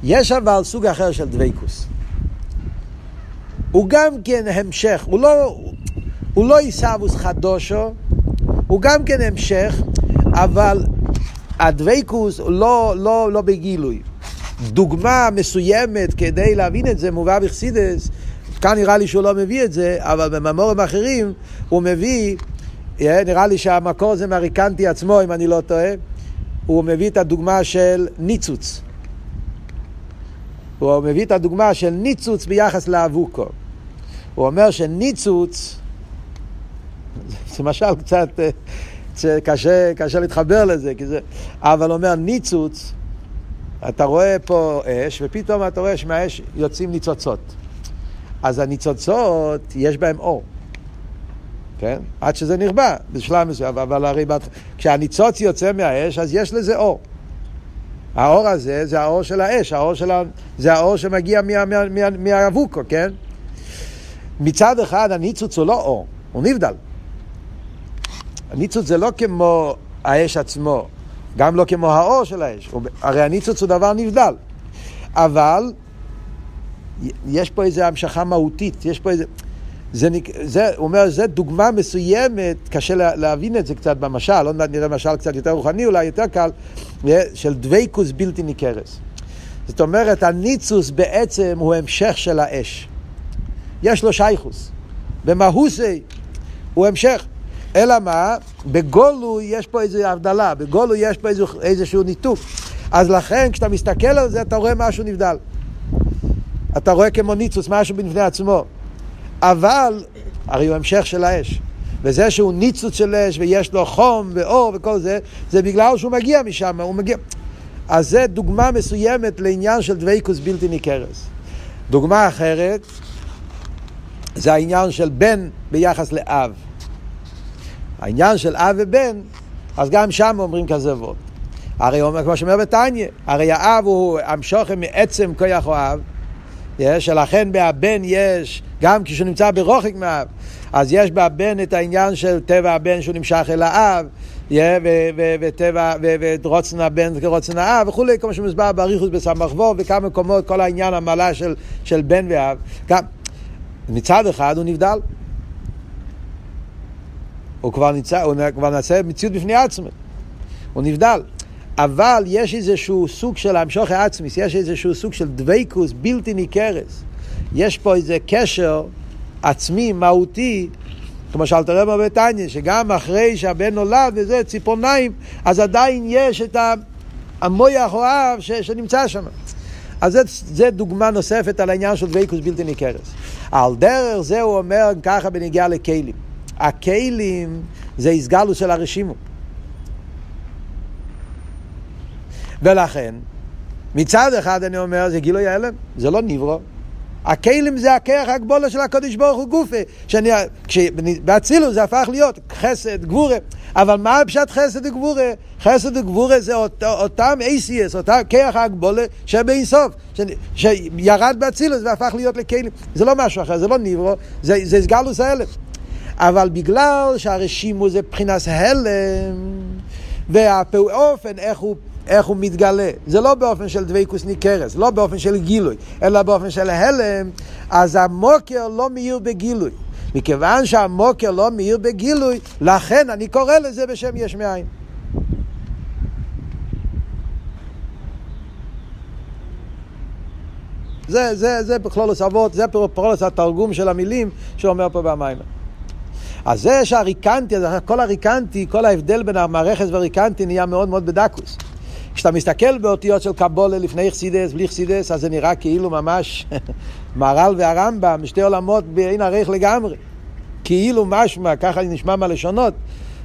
[0.02, 1.86] יש אבל סוג אחר של דביקות.
[3.72, 5.58] הוא גם כן המשך, הוא לא,
[6.34, 7.92] הוא לא התהוות חדשה,
[8.66, 9.82] הוא גם כן המשך,
[10.32, 10.84] אבל
[11.58, 14.02] הדביקות לא, לא, לא בגילוי.
[14.68, 18.08] דוגמה מסוימת כדי להבין את זה מובא בחסידס,
[18.60, 21.32] כאן נראה לי שהוא לא מביא את זה, אבל בממורים אחרים
[21.68, 22.36] הוא מביא,
[23.00, 25.90] אה, נראה לי שהמקור זה מהריקנטי עצמו, אם אני לא טועה,
[26.66, 28.82] הוא מביא את הדוגמה של ניצוץ.
[30.82, 33.46] הוא מביא את הדוגמה של ניצוץ ביחס לאבוקו.
[34.34, 35.76] הוא אומר שניצוץ,
[37.46, 41.20] זה משל קצת אה, קשה, קשה להתחבר לזה, זה,
[41.60, 42.92] אבל הוא אומר ניצוץ,
[43.88, 47.40] אתה רואה פה אש, ופתאום אתה רואה שמהאש יוצאים ניצוצות.
[48.42, 50.42] אז הניצוצות, יש בהם אור.
[51.78, 51.98] כן?
[52.20, 54.24] עד שזה נכבה בשלב מסוים, אבל הרי
[54.78, 57.00] כשהניצוץ יוצא מהאש, אז יש לזה אור.
[58.14, 60.22] האור הזה זה האור של האש, האור של ה...
[60.58, 61.40] זה האור שמגיע
[62.18, 63.10] מהאבוקו, כן?
[64.40, 66.74] מצד אחד הניצוץ הוא לא אור, הוא נבדל.
[68.50, 70.88] הניצוץ זה לא כמו האש עצמו,
[71.36, 72.70] גם לא כמו האור של האש.
[73.02, 74.34] הרי הניצוץ הוא דבר נבדל.
[75.14, 75.72] אבל
[77.26, 79.24] יש פה איזו המשכה מהותית, יש פה איזה...
[79.92, 80.08] זה,
[80.42, 84.70] זה, הוא אומר, זו דוגמה מסוימת, קשה לה, להבין את זה קצת במשל, עוד מעט
[84.70, 86.50] נראה משל קצת יותר רוחני, אולי יותר קל,
[87.34, 88.98] של דבייקוס בלתי ניכרס.
[89.68, 92.88] זאת אומרת, הניצוס בעצם הוא המשך של האש.
[93.82, 94.70] יש לו שייכוס.
[95.24, 96.02] במהוסי
[96.74, 97.26] הוא המשך.
[97.76, 98.36] אלא מה?
[98.66, 102.38] בגולו יש פה איזו הבדלה, בגולו יש פה איזו, איזשהו ניתוק.
[102.90, 105.36] אז לכן, כשאתה מסתכל על זה, אתה רואה משהו נבדל.
[106.76, 108.64] אתה רואה כמו ניצוס, משהו בפני עצמו.
[109.42, 110.04] אבל,
[110.46, 111.60] הרי הוא המשך של האש.
[112.02, 115.18] וזה שהוא ניצוץ של אש ויש לו חום ואור וכל זה,
[115.50, 117.16] זה בגלל שהוא מגיע משם, הוא מגיע...
[117.88, 121.26] אז זה דוגמה מסוימת לעניין של דבייקוס בלתי ניכרס.
[121.90, 122.86] דוגמה אחרת,
[124.34, 126.52] זה העניין של בן ביחס לאב.
[127.98, 129.16] העניין של אב ובן,
[129.76, 131.16] אז גם שם אומרים כזה וורד.
[131.78, 136.00] הרי הוא אומר, כמו שאומר בתניא, הרי האב הוא המשוכם מעצם כוח אוהב,
[136.98, 140.26] שלכן בהבן יש, גם כשהוא נמצא ברוחק מהאב,
[140.72, 144.06] אז יש בהבן את העניין של טבע הבן שהוא נמשך אל האב,
[145.40, 145.94] וטבע,
[146.42, 151.54] ורוצן הבן כרוצן האב וכולי, כמו שמוסבר באריכוס בסמ"ך וכמה מקומות, כל העניין המעלה של,
[151.84, 152.58] של בן ואב.
[152.88, 153.02] גם,
[153.88, 154.98] מצד אחד הוא נבדל.
[157.60, 159.88] הוא כבר נמצא, הוא כבר נעשה מציאות בפני עצמו.
[160.72, 161.22] הוא נבדל.
[161.78, 166.92] אבל יש איזשהו סוג של המשוך העצמיס, יש איזשהו סוג של דבייקוס בלתי ניכרת.
[167.54, 168.84] יש פה איזה קשר
[169.42, 170.68] עצמי, מהותי,
[171.32, 175.12] כמו שאלת רב בביתניה, שגם אחרי שהבן נולד וזה, ציפורניים,
[175.44, 176.56] אז עדיין יש את
[177.40, 179.24] המויח או האב שנמצא שם.
[180.00, 183.00] אז זה, זה דוגמה נוספת על העניין של דבייקוס בלתי ניכרת.
[183.52, 186.14] על דרך זה הוא אומר ככה בנגיעה לכלים.
[186.58, 187.62] הכלים
[187.98, 189.14] זה הסגלוס של הרשימו.
[192.62, 193.14] ולכן,
[193.94, 196.60] מצד אחד אני אומר, זה גילוי ההלם, זה לא נברו.
[197.24, 199.76] הכלים זה הכרך הגבולה של הקודש ברוך הוא גופה.
[201.24, 203.36] באצילוס זה הפך להיות חסד, גבורה.
[203.76, 205.30] אבל מה פשט חסד וגבורה?
[205.60, 209.92] חסד וגבורה זה אות, אותם אייסיאס, אותם כרך הגבולה שבאינסוף.
[210.54, 212.70] שירד באצילוס והפך להיות לכלים.
[212.94, 215.46] זה לא משהו אחר, זה לא נברו, זה, זה סגלוס ההלם.
[216.16, 219.34] אבל בגלל שהרשימו זה מבחינת הלם,
[220.28, 222.90] והאופן איך הוא איך הוא מתגלה.
[223.06, 227.30] זה לא באופן של דבקוס ניכרס, לא באופן של גילוי, אלא באופן של הלם,
[227.70, 229.70] אז המוקר לא מאיר בגילוי.
[230.14, 234.66] מכיוון שהמוקר לא מאיר בגילוי, לכן אני קורא לזה בשם יש מאין.
[241.08, 245.38] זה, זה, זה בכלולוס אבות, זה פרולוס התרגום של המילים שאומר פה במים.
[246.44, 251.58] אז זה שהריקנטי, כל הריקנטי, כל ההבדל בין המערכת והריקנטי נהיה מאוד מאוד בדקוס.
[252.14, 256.46] כשאתה מסתכל באותיות של קבולה לפני חסידס, בלי חסידס, אז זה נראה כאילו ממש
[257.16, 259.96] מהר"ל והרמב"ם, שתי עולמות בעין ערך לגמרי.
[260.64, 262.74] כאילו משמע, ככה נשמע מהלשונות.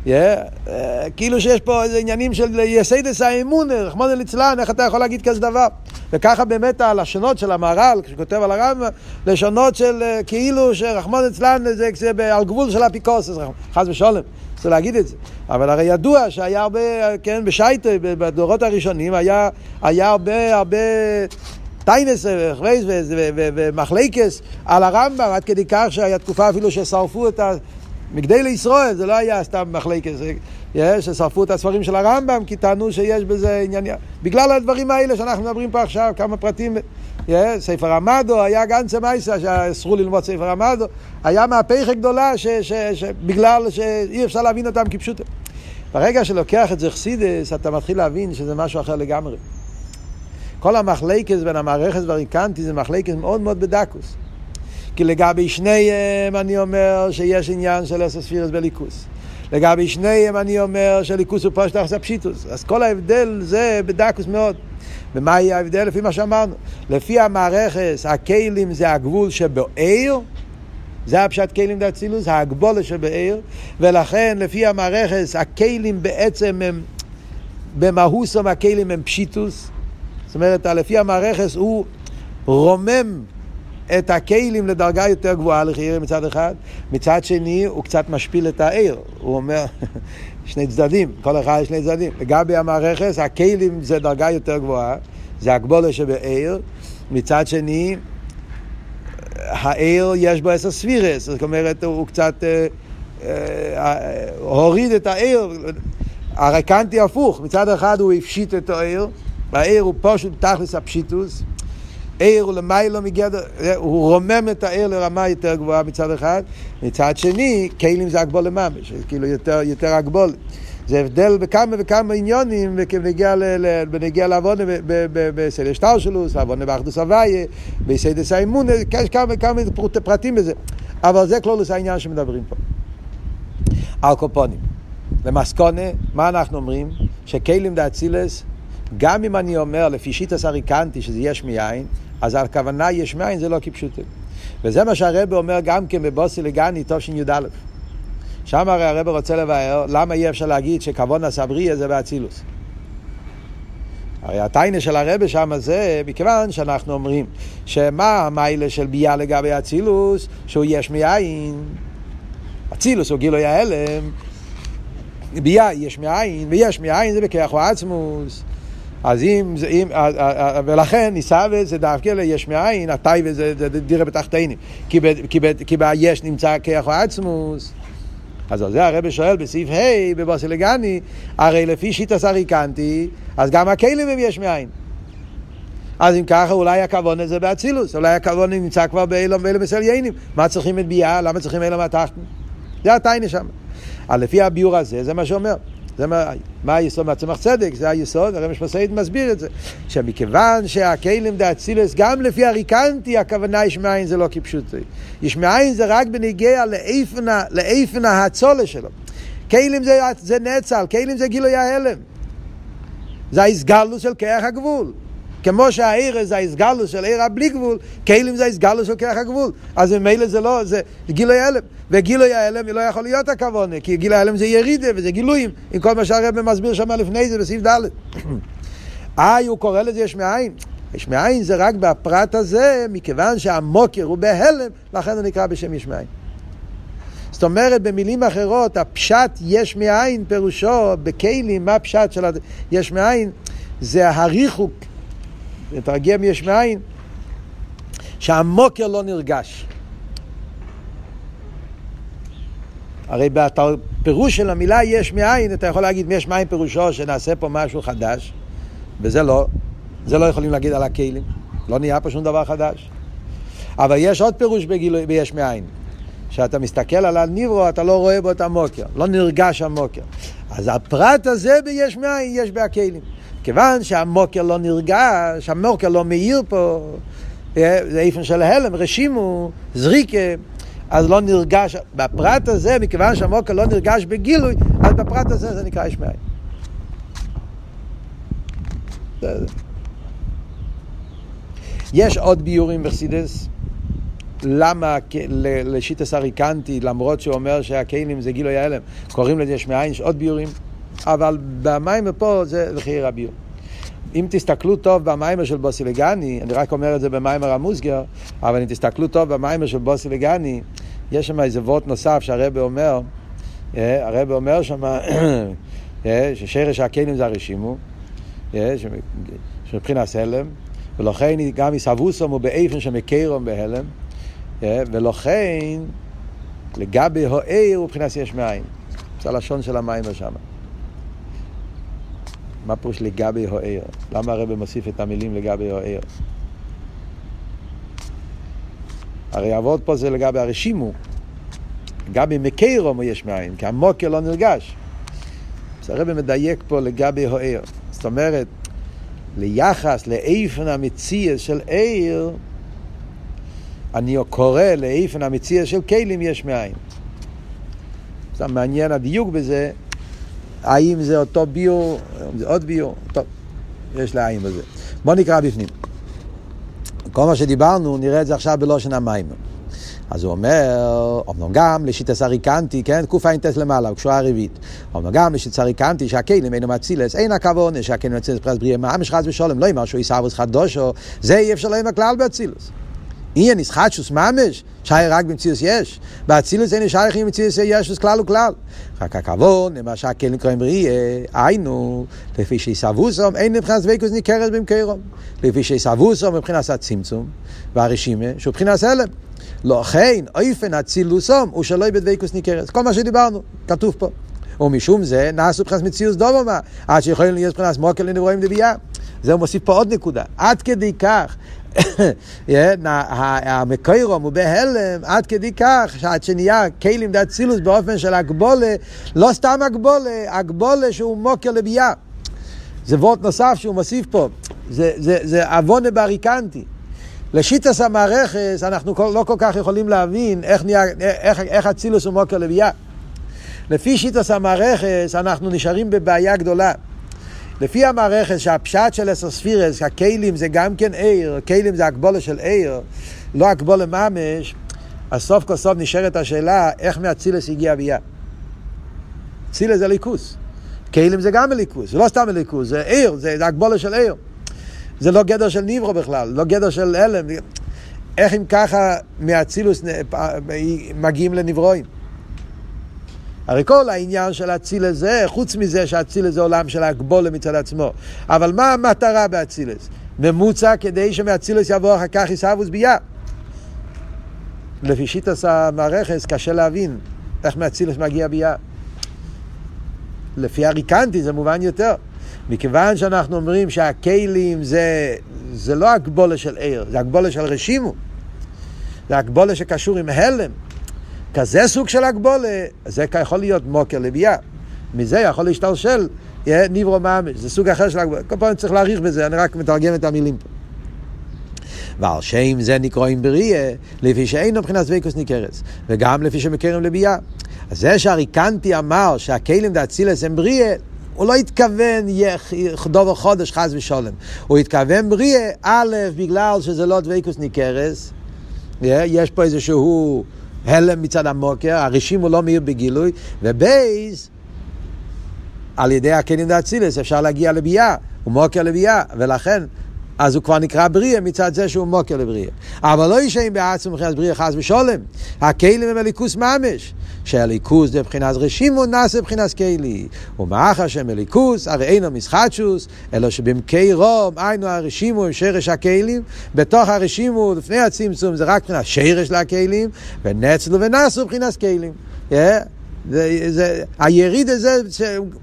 [0.05, 0.69] Yeah, uh,
[1.15, 5.39] כאילו שיש פה איזה עניינים של יסיידס האמון, רחמון ליצלן, איך אתה יכול להגיד כזה
[5.39, 5.67] דבר?
[6.13, 8.88] וככה באמת הלשונות של המהר"ל, כשכותב על הרמב"ם,
[9.27, 13.38] לשונות של uh, כאילו שרחמון ליצלן זה, זה על גבול של אפיקוסס,
[13.73, 14.21] חס ושלום.
[14.57, 15.15] רוצה להגיד את זה.
[15.49, 16.79] אבל הרי ידוע שהיה הרבה,
[17.23, 19.49] כן, בשייטה, בדורות הראשונים, היה,
[19.81, 20.77] היה הרבה, הרבה
[21.86, 22.25] טיינס
[23.55, 27.39] ומחלקס על הרמב"ם, עד כדי כך שהיה תקופה אפילו ששרפו את.
[28.13, 30.11] מגדי לישראל, זה לא היה סתם מחלקס,
[30.99, 33.85] ששרפו את הספרים של הרמב"ם, כי טענו שיש בזה עניין...
[34.23, 36.77] בגלל הדברים האלה שאנחנו מדברים פה עכשיו, כמה פרטים...
[37.59, 40.85] ספר המדו, היה גנצה מייסה שאסרו ללמוד ספר המדו,
[41.23, 45.23] היה מהפכה גדולה ש, ש, ש, בגלל שאי אפשר להבין אותם כפשוטו.
[45.93, 49.37] ברגע שלוקח את זה חסידס, אתה מתחיל להבין שזה משהו אחר לגמרי.
[50.59, 54.15] כל המחלקס בין המערכת והריקנטי זה מחלקס מאוד מאוד בדקוס.
[54.97, 59.05] כי לגבי שניהם אני אומר שיש עניין של אסר ספירס בליכוס.
[59.51, 62.45] לגבי שניהם אני אומר שליכוס הוא פושט אחס הפשיטוס.
[62.45, 64.55] אז כל ההבדל זה בדקוס מאוד.
[65.15, 66.55] ומה יהיה ההבדל לפי מה שאמרנו?
[66.89, 70.19] לפי המערכת, הכלים זה הגבול שבעיר,
[71.05, 73.41] זה הפשט כלים דאצילוס, ההגבולה שבעיר,
[73.79, 76.81] ולכן לפי המערכת, הכלים בעצם הם,
[77.79, 79.69] במהוסם הכלים הם פשיטוס,
[80.25, 81.86] זאת אומרת, לפי המערכת הוא
[82.45, 83.23] רומם
[84.00, 86.56] את הכלים לדרגה יותר גבוהה לחייר מצד אחד,
[86.91, 89.65] מצד שני הוא קצת משפיל את העיר, הוא אומר,
[90.45, 92.12] שני צדדים, כל אחד שני צדדים.
[92.19, 94.95] לגבי המערכת, הכלים זה דרגה יותר גבוהה,
[95.41, 96.62] זה הגבולה שבעיר,
[97.12, 97.95] מצד שני,
[99.36, 102.67] העיר יש בו עשר ספירס, זאת אומרת, הוא קצת אה,
[103.23, 105.50] אה, הוריד את העיר,
[106.36, 109.08] הרקנטי הפוך, מצד אחד הוא הפשיט את העיר,
[109.54, 111.43] העיר הוא פשוט תכלס הפשיטוס,
[112.19, 113.41] עיר הוא למיילו מגדר,
[113.75, 116.43] הוא רומם את העיר לרמה יותר גבוהה מצד אחד,
[116.84, 120.34] מצד שני, כלים זה הגבול לממש, כאילו יותר, יותר הגבול.
[120.88, 122.80] זה הבדל בכמה וכמה עניונים
[123.91, 124.63] בנגיע לעבודה
[125.13, 127.45] בסדר שטרשלוס, עבודה באחדוס הוויה,
[127.88, 129.62] בסדר סיימון, יש כמה וכמה
[130.03, 130.53] פרטים בזה.
[131.03, 132.56] אבל זה כלולוס העניין שמדברים פה.
[134.03, 134.60] אלקופונים.
[135.25, 135.82] למסקונה,
[136.13, 136.89] מה אנחנו אומרים?
[137.25, 138.43] שכלים דאצילס,
[138.97, 141.86] גם אם אני אומר לפי שיטה סריקנטי שזה יש מאין,
[142.21, 144.01] אז הכוונה יש מאין זה לא כפשוטו.
[144.63, 147.39] וזה מה שהרבא אומר גם כן בבוסי לגני, תשי"א.
[148.45, 152.43] שם הרי הרב רוצה לבאר למה אי אפשר להגיד שכבון הסבריה זה באצילוס.
[154.21, 157.25] הרי הטיינה של הרבה שם זה מכיוון שאנחנו אומרים
[157.65, 161.63] שמה המיילה של ביה לגבי אצילוס שהוא יש מאין
[162.73, 164.12] אצילוס הוא גילוי ההלם
[165.34, 168.43] ביה יש מאין ויש מאין זה בכיח עצמוס
[169.03, 169.88] אז אם, אם,
[170.65, 174.57] ולכן ניסה זה דווקא ליש מאין, הטייבה זה, זה דירה בתחתינים,
[175.67, 177.73] כי, ביש נמצא כיח עצמוס.
[178.49, 180.99] אז על זה הרב שואל בסעיף ה' בבוסילגני,
[181.38, 183.07] הרי לפי שיטה סריקנטי,
[183.38, 184.69] אז גם הכלים הם יש מאין.
[185.99, 190.13] אז אם ככה אולי הכוון הזה באצילוס, אולי הכוון נמצא כבר באילום ואילום מסליינים.
[190.36, 191.21] מה צריכים את ביאה?
[191.21, 192.21] למה צריכים אילום התחתן?
[192.83, 193.47] זה הטיינה שם.
[194.10, 195.55] אבל לפי הביור הזה, זה מה שאומר.
[195.97, 196.25] זה מה,
[196.63, 199.47] מה היסוד מהצמח צדק, זה היסוד, הרי משפט סעיד מסביר את זה.
[199.89, 204.77] שמכיוון שהכלים דאצילס, גם לפי הריקנטי, הכוונה יש מאין זה לא כפשוטי.
[205.21, 206.63] יש מאין זה רק בניגיע
[207.51, 208.89] לאיפן ההצולה שלו.
[209.51, 211.97] כלים זה, זה נצל, כלים זה גילוי ההלם.
[213.31, 214.93] זה ההסגלוס של כרך הגבול.
[215.43, 219.52] כמו שהעיר זה ההסגלוס של עיר הבלי גבול, כלים זה ההסגלוס של כרך הגבול.
[219.76, 221.62] אז ממילא זה לא, זה גילוי הלם.
[221.91, 225.95] וגילוי ההלם לא יכול להיות הכוונה, כי גילוי ההלם זה ירידה וזה גילויים, עם כל
[225.95, 227.82] מה שהרבא מסביר שם לפני זה בסעיף ד'.
[229.19, 230.52] אה, הוא קורא לזה יש מאין.
[230.93, 235.88] יש מאין זה רק בפרט הזה, מכיוון שהמוקר הוא בהלם, לכן הוא נקרא בשם יש
[235.88, 236.06] מאין.
[237.32, 242.26] זאת אומרת, במילים אחרות, הפשט יש מאין פירושו, בכלים, מה הפשט של
[242.71, 243.32] יש מאין?
[243.82, 244.71] זה הריחוק,
[245.71, 246.80] לתרגם יש מאין,
[248.19, 249.65] שהמוקר לא נרגש.
[253.08, 257.82] הרי בפירוש של המילה יש מאין, אתה יכול להגיד יש מאין פירושו שנעשה פה משהו
[257.82, 258.34] חדש,
[259.01, 259.47] וזה לא,
[260.06, 261.23] זה לא יכולים להגיד על הכלים,
[261.69, 262.89] לא נהיה פה שום דבר חדש.
[263.77, 265.63] אבל יש עוד פירוש בגילוי ביש מאין.
[266.30, 270.01] כשאתה מסתכל על הניברו, אתה לא רואה בו את המוקר, לא נרגש המוקר.
[270.49, 273.01] אז הפרט הזה ביש מאין יש בהכלים.
[273.47, 276.91] כיוון שהמוקר לא נרגש, המוקר לא מאיר פה,
[277.57, 280.17] אה, זה איפן של הלם, רשימו, זריקה,
[280.89, 285.88] אז לא נרגש, בפרט הזה, מכיוון שהמוקר לא נרגש בגילוי, אז בפרט הזה זה נקרא
[285.88, 286.15] יש מאין.
[291.93, 293.47] יש עוד ביורים בחסידס,
[294.43, 294.97] למה
[295.65, 298.81] לשיטס הריקנטי, למרות שהוא אומר שהקיינים זה גילוי ההלם,
[299.12, 300.47] קוראים לזה יש מאין, יש עוד ביורים,
[301.05, 303.31] אבל במים פה זה לחייר הביור.
[304.15, 308.03] אם תסתכלו טוב במיימר של בוסי לגני, אני רק אומר את זה במיימר המוסגר,
[308.43, 310.62] אבל אם תסתכלו טוב במיימר של בוסי לגני,
[311.12, 313.01] יש שם איזה וורט נוסף שהרבא אומר,
[313.77, 314.83] אה, הרבא אומר שם
[316.05, 317.77] אה, ששרש הכלים זה הרשימו,
[318.55, 318.75] אה,
[319.65, 320.47] שמבחינת הלם,
[320.99, 323.86] ולכן גם יסבוסום הוא באיפן שמקרום בהלם,
[324.62, 325.79] ולכן
[326.77, 328.63] לגבי הוער הוא מבחינת יש מאין.
[329.21, 330.31] זה הלשון של המים שם.
[332.67, 333.82] מה פירוש לגבי הוער?
[334.12, 335.99] למה הרב מוסיף את המילים לגבי הוער?
[339.32, 340.91] הרי עבוד פה זה לגבי הרשימו.
[342.10, 344.75] לגבי מקיירום יש מאין, כי המוקר לא נרגש.
[345.84, 347.60] אז הרב מדייק פה לגבי הוער.
[347.91, 348.47] זאת אומרת,
[349.38, 352.32] ליחס לאיפן המציאס של עיר,
[353.95, 356.73] אני קורא לאיפן המציאס של כלים יש מאין.
[358.36, 359.71] זה מעניין הדיוק בזה,
[360.67, 361.99] האם זה אותו ביור,
[362.38, 363.23] זה עוד ביור, טוב,
[363.95, 364.62] יש לעין בזה.
[365.06, 365.67] בוא נקרא בפנים.
[367.12, 369.25] כל מה שדיברנו, נראה את זה עכשיו בלושן המים.
[370.10, 374.60] אז הוא אומר, אמנם גם לשיטה סריקנטי, כן, קע"ט למעלה, קשורה הרביעית.
[374.95, 379.23] אמנם גם לשיטה סריקנטי שהכלים אינו מצילס, אין הכוונה שהכלים מצילס פרס בריאה ממש חס
[379.25, 382.71] ושלום, לא אמר שהוא יסעבוס חדושו, זה אי אפשר להם הכלל באצילוס.
[383.38, 386.00] עניין ישחטשוס ממש, שייך רק במציאוס יש.
[386.28, 388.54] באצילוס אין שייך עם מציאוס יש כלל וכלל.
[389.02, 392.06] רק הכבוד, למה שהכלים נקראים בריאה, היינו,
[392.38, 395.00] לפי שיסבוסום, אין מבחינת דבקוס ניכרת במקרום.
[395.43, 397.28] לפי שיסבוסום מבחינת הצמצום,
[397.76, 399.08] והרשימה, שהוא מבחינת הלם.
[399.63, 402.69] לא כן, אופן אצילוסום הוא שלא בדבקוס ניכרת.
[402.69, 404.10] כל מה שדיברנו, כתוב פה.
[404.60, 408.73] ומשום זה נעשו מבחינת מציאוס דובומה, עד שיכולים להיות מבחינת מוקל לנברואים דבייה.
[409.23, 410.23] זה הוא מוסיף פה עוד נקודה.
[410.38, 411.36] עד כדי כך
[413.45, 418.75] המקוירום הוא בהלם עד כדי כך שעד שנהיה כלים דאצילוס באופן של הגבולה,
[419.15, 421.93] לא סתם הגבולה, הגבולה שהוא מוקר לביאה.
[422.85, 424.29] זה וורט נוסף שהוא מוסיף פה,
[424.69, 426.65] זה עוונה בריקנטי.
[427.33, 432.37] לשיטס המערכס אנחנו לא כל כך יכולים להבין איך, נהיה, איך, איך אצילוס הוא מוקר
[432.37, 432.69] לביאה.
[433.69, 436.71] לפי שיטס המערכס אנחנו נשארים בבעיה גדולה.
[437.61, 442.39] לפי המערכת שהפשט של עשר ספירס, הכלים זה גם כן עיר, הכלים זה הגבולה של
[442.39, 442.81] עיר,
[443.35, 444.55] לא הגבולה ממש,
[445.11, 447.97] אז סוף כל סוף נשארת השאלה איך מאצילס הגיע ביאה.
[449.51, 450.37] צילס זה ליכוס.
[450.93, 454.15] כלים זה גם ליכוס, זה לא סתם ליכוס, זה עיר, זה, זה הגבולה של עיר.
[454.99, 457.25] זה לא גדר של ניברו בכלל, לא גדר של הלם.
[458.17, 459.83] איך אם ככה מאצילוס
[460.95, 461.85] מגיעים לנברואים?
[463.48, 467.93] הרי כל העניין של אצילס זה, חוץ מזה שאצילס זה עולם של הגבולה מצד עצמו.
[468.29, 469.89] אבל מה המטרה באצילס?
[470.19, 472.98] ממוצע כדי שמאצילס יבוא אחר כך עיסאוווס ביה.
[474.83, 476.98] לפי שיטס המערכס קשה להבין
[477.43, 478.56] איך מאצילס מגיע ביה.
[480.37, 481.95] לפי הריקנטי זה מובן יותר.
[482.50, 485.15] מכיוון שאנחנו אומרים שהכלים זה,
[485.54, 487.93] זה לא הגבולה של עיר, זה הגבולה של רשימו.
[489.10, 490.52] זה הגבולה שקשור עם הלם.
[491.34, 494.36] כזה סוג של הגבולה, זה יכול להיות מוקר לביאה.
[494.94, 496.08] מזה יכול להשתלשל
[496.48, 498.23] ניברו ממש, זה סוג אחר של הגבולה.
[498.23, 500.48] כל פעם צריך להעריך בזה, אני רק מתרגם את המילים פה.
[502.00, 507.17] ועל שם זה נקראים בריאה, לפי שאינו מבחינת דבקוס ניכרס, וגם לפי שמכירים לביאה.
[507.71, 510.75] אז זה שהריקנטי אמר שהכלים דאצילס הם בריאה,
[511.15, 512.06] הוא לא התכוון
[512.86, 514.13] דובר חודש חס ושולם.
[514.48, 518.12] הוא התכוון בריאה, א', בגלל שזה לא דבקוס ניכרס,
[518.82, 520.23] יש פה איזשהו
[520.67, 523.11] הלם מצד המוקר, הרשים הוא לא מאיר בגילוי,
[523.43, 524.29] ובייס,
[525.77, 529.63] על ידי הכלים דאצילס אפשר להגיע לביאה, הוא מוקר לביאה, ולכן
[530.17, 532.49] אז הוא כבר נקרא בריאה מצד זה שהוא מוקר לבריאה.
[532.83, 534.99] אבל לא ישעים בעצם מבחינת בריאה חס ושולם.
[535.41, 536.93] הכלים הם הליכוס ממש.
[537.25, 540.07] שהליכוס זה מבחינת רשימו נעשה מבחינת כלי.
[540.39, 546.21] ומאחר שהם הליכוס, הרי אינו מסחטשוס, אלא שבמקי רום, היינו הרשימו הם שרש הכלים,
[546.55, 549.89] בתוך הרשימו, לפני הצמצום, זה רק מבחינת שרש לכלים,
[550.25, 551.91] ונצלו ונעשו מבחינת כלים.
[552.31, 552.33] Yeah.
[553.11, 554.75] זה, זה, היריד הזה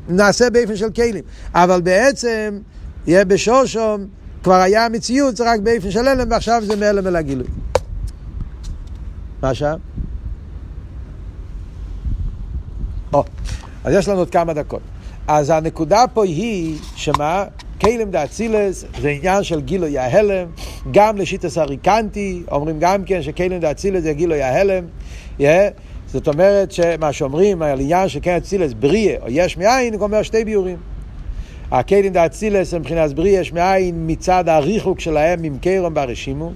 [0.09, 2.59] נעשה באופן של כלים, אבל בעצם
[3.07, 4.07] יהיה בשושום
[4.45, 7.47] כבר היה המציאות, זה רק באופן של הלם, ועכשיו זה מהלם אל הגילוי.
[9.43, 9.75] מה שם?
[13.13, 13.25] או,
[13.85, 14.81] אז יש לנו עוד כמה דקות.
[15.27, 17.45] אז הנקודה פה היא, שמה?
[17.81, 20.47] כלם דאצילס זה עניין של גילוי ההלם,
[20.91, 24.85] גם לשיטס הריקנטי, אומרים גם כן שכלם דאצילס זה גילוי ההלם.
[25.39, 25.43] Yeah.
[26.07, 30.23] זאת אומרת שמה שאומרים על עניין של כן אצילס בריאה או יש מאין, הוא אומר
[30.23, 30.94] שתי ביורים.
[31.79, 36.53] הכלים דאצילס הם מבחינת בריא יש מאין מצד הריחוק שלהם עם קרם ברשימו.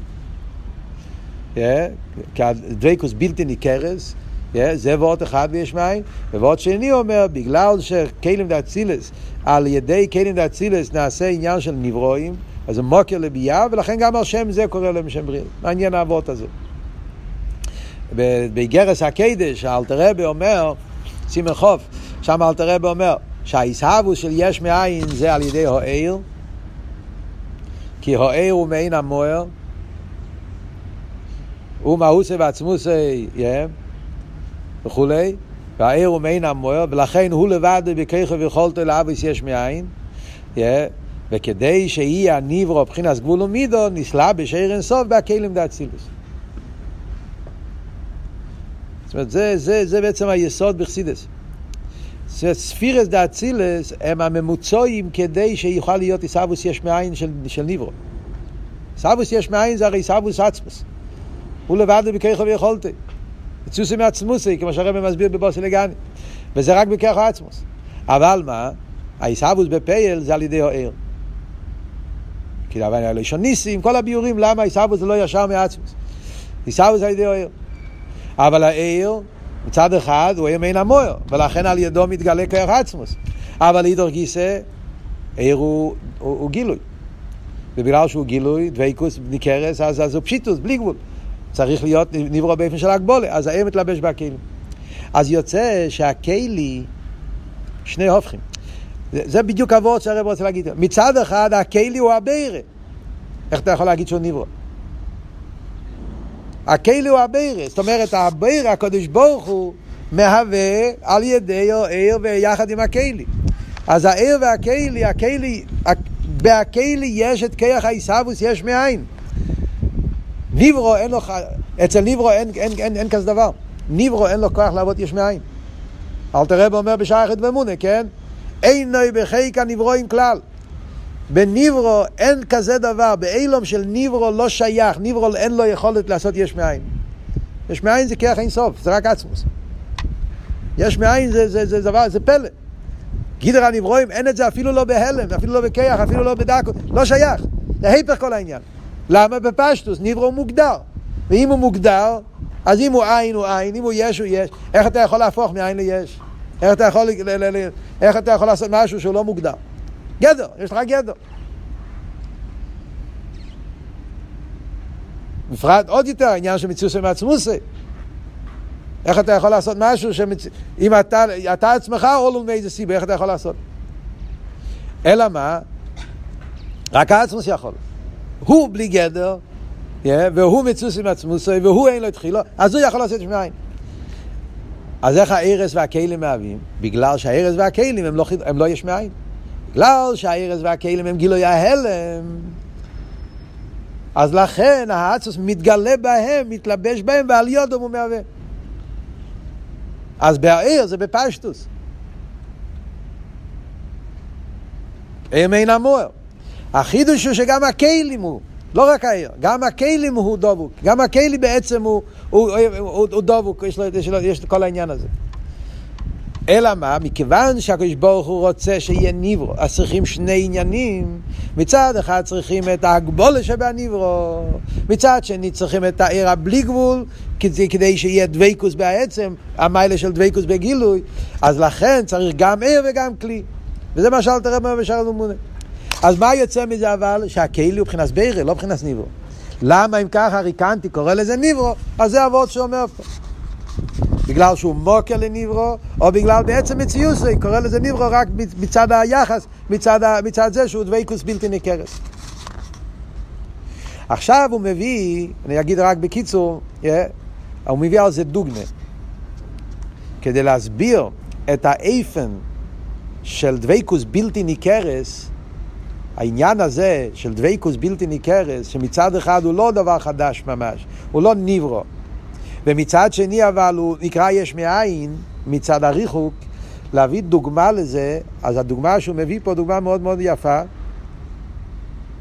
[2.35, 4.15] כי הדבקוס בלתי ניכרס,
[4.75, 9.13] זה ועוד אחד ויש מאין, ועוד שני אומר, בגלל שכלים דאצילס,
[9.45, 12.35] על ידי כלים דאצילס נעשה עניין של נברואים,
[12.69, 15.45] אז זה מוקר לביאה, ולכן גם על שם זה קורא להם שם בריאה.
[15.63, 16.47] מעניין האבות הזה.
[18.55, 20.73] בגרס הקדש, האלתרבה אומר,
[21.29, 21.83] סימן חוף,
[22.23, 23.15] שם האלתרבה אומר,
[23.49, 26.17] שהעיסאוווס של יש מאין זה על ידי הוער,
[28.01, 29.45] כי הוער הוא מעין המוער,
[31.83, 33.41] הוא מהוסי ועצמוסי, yeah,
[34.87, 35.37] וכולי,
[35.79, 39.87] והער הוא מעין המוער, ולכן הוא לבד בכיכו ויכולתו לאביס יש מאין,
[40.57, 40.59] yeah,
[41.33, 46.03] וכדי שיהיה הניברו מבחינת גבול ומידו, נסלה בשער אינסוף בהכלים דאצילוס.
[49.07, 51.27] זאת אומרת, זה, זה, זה בעצם היסוד בחסידס.
[52.53, 57.91] ספירס דה אצילס הם הממוצעים כדי שיוכל להיות עיסאוווס יש מאין של, של ניברו.
[58.95, 60.85] עיסאוווס יש מאין זה הרי עיסאוווס עצמוס.
[61.67, 62.93] הוא לבד בכיכו ויכולתי.
[63.67, 65.95] יצוסי מעצמוסי, כמו שהרבא מסביר בבוסי לגני.
[66.57, 67.63] וזה רק בכיכו עצמוס.
[68.09, 68.71] אבל מה?
[69.21, 70.91] העיסאוווס בפייל זה על ידי הוער.
[72.71, 75.95] כי דבר היה לשון ניסים, כל הביורים, למה עיסאוווס זה לא ישר מעצמוס.
[76.67, 77.49] עיסאוווס על ידי הוער.
[78.39, 79.21] אבל הער
[79.69, 83.15] מצד אחד הוא היה מעין המוער, ולכן על ידו מתגלה כוח עצמוס.
[83.61, 84.59] אבל אידור גיסא,
[85.37, 86.77] עיר הוא, הוא, הוא גילוי.
[87.77, 90.95] ובגלל שהוא גילוי, דוויקוס ניכרס, אז, אז הוא פשיטוס, בלי גבול.
[91.53, 94.37] צריך להיות נברוא באופן של הגבולה, אז העיר מתלבש בכלים.
[95.15, 96.83] אז יוצא שהכלי,
[97.85, 98.41] שני הופכים.
[99.13, 100.69] זה, זה בדיוק הוורד שהרב רוצה להגיד.
[100.77, 102.61] מצד אחד, הכלי הוא הבירה.
[103.53, 104.47] איך אתה יכול להגיד שהוא נברוא?
[106.69, 109.73] הכלי הוא הבירה, זאת אומרת הבירה, הקדוש ברוך הוא
[110.13, 113.25] מהווה על ידי העיר ויחד עם הכלי.
[113.87, 115.65] אז העיר והכלי, הכלי,
[116.43, 119.05] בהכלי יש את כיח העיסאוווס יש מאין.
[120.53, 121.21] ניברו אין לו,
[121.85, 123.51] אצל ניברו אין, אין, אין, אין כזה דבר.
[123.91, 125.39] ניברו אין לו כוח לעבוד יש מאין.
[126.35, 128.07] אלתר רב אומר בשייכת ומונה, כן?
[128.63, 130.41] אינו בחיקה נברואים כלל.
[131.31, 136.55] בניברו אין כזה דבר, באילום של ניברו לא שייך, ניברו אין לו יכולת לעשות יש
[136.55, 136.81] מאין.
[137.71, 139.45] יש מאין זה כיח אין סוף, זה רק עצמוס.
[140.79, 142.49] יש מאין זה, זה, זה, זה דבר, זה פלא.
[143.39, 147.05] גידר הנברואים אין את זה אפילו לא בהלם, אפילו לא בכיח, אפילו לא בדקות, לא
[147.05, 147.43] שייך.
[147.81, 148.61] זה היפך כל העניין.
[149.09, 150.01] למה בפשטוס?
[150.01, 150.77] ניברו מוגדר.
[151.31, 152.19] ואם הוא מוגדר,
[152.65, 154.51] אז אם הוא עין הוא עין, אם הוא יש הוא יש.
[154.75, 156.21] איך אתה יכול להפוך מעין ליש?
[156.63, 157.09] איך אתה יכול,
[158.03, 159.53] איך אתה יכול לעשות משהו שהוא לא מוגדר?
[160.21, 161.13] גדר, יש לך גדר.
[165.51, 167.59] בפרט עוד יותר העניין של מציאות מעצמוסי.
[169.05, 170.47] איך אתה יכול לעשות משהו שמצ...
[170.79, 173.57] אם אתה, אתה עצמך עולו מאיזה סיבה, איך אתה יכול לעשות?
[175.07, 175.59] אלא מה?
[176.93, 177.73] רק העצמוס יכול.
[178.41, 179.37] הוא בלי גדר,
[180.05, 183.53] yeah, והוא מצוס עם עצמוסי, והוא אין לו התחילו, אז הוא יכול לעשות שמיים.
[185.03, 186.59] אז איך הארז והכלים מהווים?
[186.81, 189.11] בגלל שהארז והכלים הם לא, הם לא יש מאין.
[189.73, 192.39] בגלל שהארז והכלים הם גילוי ההלם,
[194.15, 198.19] אז לכן האצוס מתגלה בהם, מתלבש בהם, ועל יודום הוא מהווה.
[200.21, 201.67] אז בעיר זה בפשטוס.
[205.33, 206.09] הם אין המוער.
[206.75, 208.41] החידוש הוא שגם הכלים הוא,
[208.75, 210.73] לא רק העיר, גם הכלים הוא דבוק.
[210.85, 214.49] גם הכלי בעצם הוא, הוא, הוא, הוא, הוא דבוק, יש לו, יש, לו, יש לו
[214.49, 215.07] כל העניין הזה.
[216.49, 216.99] אלא מה?
[217.03, 221.21] מכיוון שהקדוש ברוך הוא רוצה שיהיה ניברו, אז צריכים שני עניינים.
[221.57, 224.43] מצד אחד צריכים את ההגבולה שבהניברו,
[224.89, 227.05] מצד שני צריכים את העיר הבלי גבול,
[227.41, 231.03] כדי, כדי שיהיה דבייקוס בעצם, המיילה של דבייקוס בגילוי,
[231.43, 233.43] אז לכן צריך גם עיר וגם כלי.
[233.97, 235.35] וזה מה שאלת רב בשאר אלומונה.
[236.03, 237.23] אז מה יוצא מזה אבל?
[237.29, 239.07] שהכלי הוא מבחינת בירה, לא מבחינת ניברו.
[239.63, 243.03] למה אם ככה ריקנטי קורא לזה ניברו, אז זה אבות שאומר פה.
[244.29, 248.29] בגלל שהוא מוקר לניברו, או בגלל בעצם מציאות זה, קורא לזה ניברו רק
[248.61, 251.89] מצד היחס, מצד, מצד זה שהוא דבייקוס בלתי ניכרת.
[254.09, 256.87] עכשיו הוא מביא, אני אגיד רק בקיצור, yeah,
[257.67, 258.61] הוא מביא על זה דוגמה.
[260.23, 261.09] כדי להסביר
[261.53, 262.31] את האיפן
[263.23, 265.31] של דבייקוס בלתי ניכרס,
[266.17, 271.35] העניין הזה של דבייקוס בלתי ניכרס, שמצד אחד הוא לא דבר חדש ממש, הוא לא
[271.35, 271.83] ניברו.
[272.69, 275.17] ומצד שני אבל הוא נקרא יש מאין,
[275.47, 276.35] מצד הריחוק,
[276.93, 280.61] להביא דוגמה לזה, אז הדוגמה שהוא מביא פה דוגמה מאוד מאוד יפה,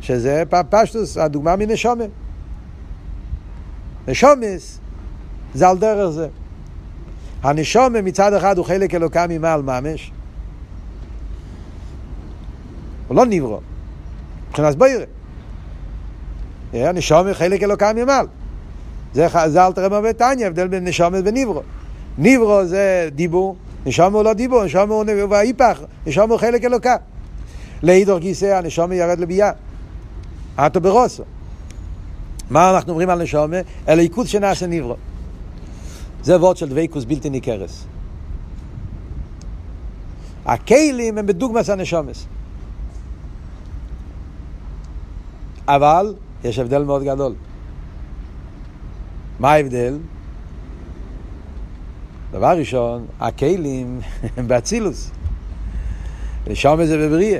[0.01, 2.03] שזה פשטוס, הדוגמה מנשומה.
[4.07, 4.79] נשומס
[5.53, 6.27] זה על דרך זה.
[7.43, 10.11] הנשומה מצד אחד הוא חלק אלוקה ממעל ממש.
[13.07, 13.59] הוא לא נברו,
[14.49, 15.05] מבחינת בוירה.
[16.73, 18.27] הנשומה חלק אלוקה ממעל.
[19.17, 21.61] זה, אל תראה בטניה, הבדל בין נשומת ונברו.
[22.17, 23.55] נברו זה דיבור,
[23.85, 26.95] נשומת הוא לא דיבור, נשומת הוא והאיפך, נשומת הוא חלק אלוקה.
[27.83, 29.51] לאידור גיסא הנשומת ירד לביאה.
[30.55, 31.23] אטו ברוסו.
[32.49, 33.65] מה אנחנו אומרים על נשומת?
[33.87, 34.95] אליקוס שנעשה נברו.
[36.23, 37.85] זה וורד של דבייקוס בלתי ניכרס.
[40.45, 42.25] הכלים הם בדוגמס הנשומס.
[45.67, 46.13] אבל
[46.43, 47.33] יש הבדל מאוד גדול.
[49.39, 49.97] מה ההבדל?
[52.31, 53.99] דבר ראשון, הכלים
[54.37, 55.11] הם באצילוס.
[56.47, 57.39] ושם זה בבריאה,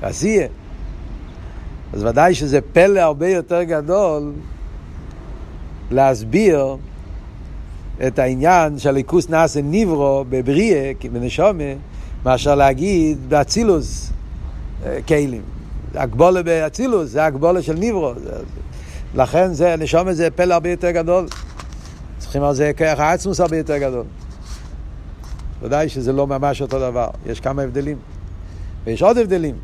[0.00, 0.46] בעשייה.
[1.92, 4.32] אז ודאי שזה פלא הרבה יותר גדול
[5.90, 6.76] להסביר
[8.06, 11.64] את העניין של ליכוס נעשה ניברו בבריאה, בנשומה,
[12.24, 14.12] מאשר להגיד באצילוס
[15.08, 15.42] כלים.
[15.94, 18.12] הגבולה באצילוס, זה הגבולה של ניברו.
[19.14, 21.26] לכן זה, נשומה זה פלא הרבה יותר גדול.
[22.18, 24.04] צריכים על זה כרך העצמוס הרבה יותר גדול.
[25.62, 27.96] ודאי שזה לא ממש אותו דבר, יש כמה הבדלים.
[28.84, 29.54] ויש עוד הבדלים.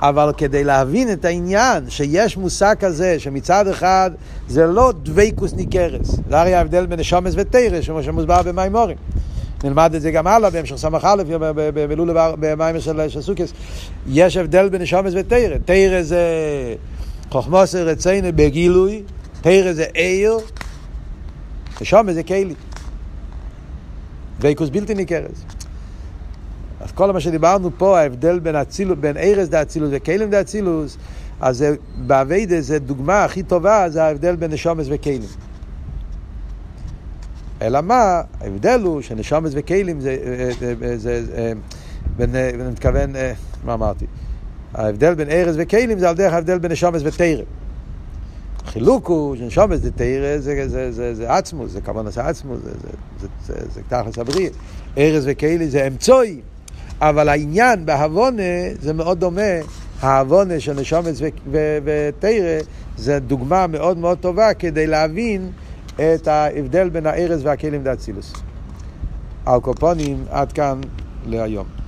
[0.00, 4.10] אבל כדי להבין את העניין שיש מושג כזה שמצד אחד
[4.48, 8.96] זה לא דבייקוס ניכרס, זה הרי ההבדל בין נשומס ותרס, כמו שמוסבר במימורים.
[9.64, 11.22] נלמד את זה גם הלאה בהמשך סמך א'
[11.88, 13.52] בלול במים של סוכס.
[14.08, 15.58] יש הבדל בין נשומס ותרס.
[15.64, 16.24] תרס זה
[17.34, 19.02] חוכמוס רצינו בגילוי,
[19.40, 20.38] תרס זה עיר,
[21.80, 22.54] נשומס זה כלי.
[24.38, 25.44] דבייקוס בלתי ניכרס.
[26.80, 30.96] אז כל מה שדיברנו פה, ההבדל בין אצילוס, בין ארז דאצילוס וכלים דאצילוס,
[31.40, 35.22] אז זה, באביידה זה דוגמה הכי טובה, זה ההבדל בין נשומס וכלים.
[37.62, 40.16] אלא מה, ההבדל הוא שנשומס וכלים זה,
[40.60, 41.52] זה, זה, זה, זה
[42.16, 43.12] בין, אני מתכוון,
[43.64, 44.06] מה אמרתי?
[44.74, 47.42] ההבדל בין ארז וכלים זה על דרך ההבדל בין נשומס ותרא.
[48.66, 52.70] החילוק הוא שנשומס זה תרא, זה, זה, זה, זה עצמוס, זה כמובן עשה עצמוס, זה,
[52.70, 52.88] זה,
[53.20, 54.50] זה, זה, זה, זה תכלס הבריא.
[54.98, 56.40] ארז וכלים זה אמצוי.
[57.00, 58.42] אבל העניין בהבונה
[58.80, 59.42] זה מאוד דומה,
[60.00, 61.20] ההבונה של נשומץ
[61.84, 62.58] ותרא
[62.96, 65.50] זה דוגמה מאוד מאוד טובה כדי להבין
[65.94, 68.32] את ההבדל בין הארז והכלים דאצילוס.
[69.46, 70.80] על קופונים עד כאן
[71.26, 71.74] להיום.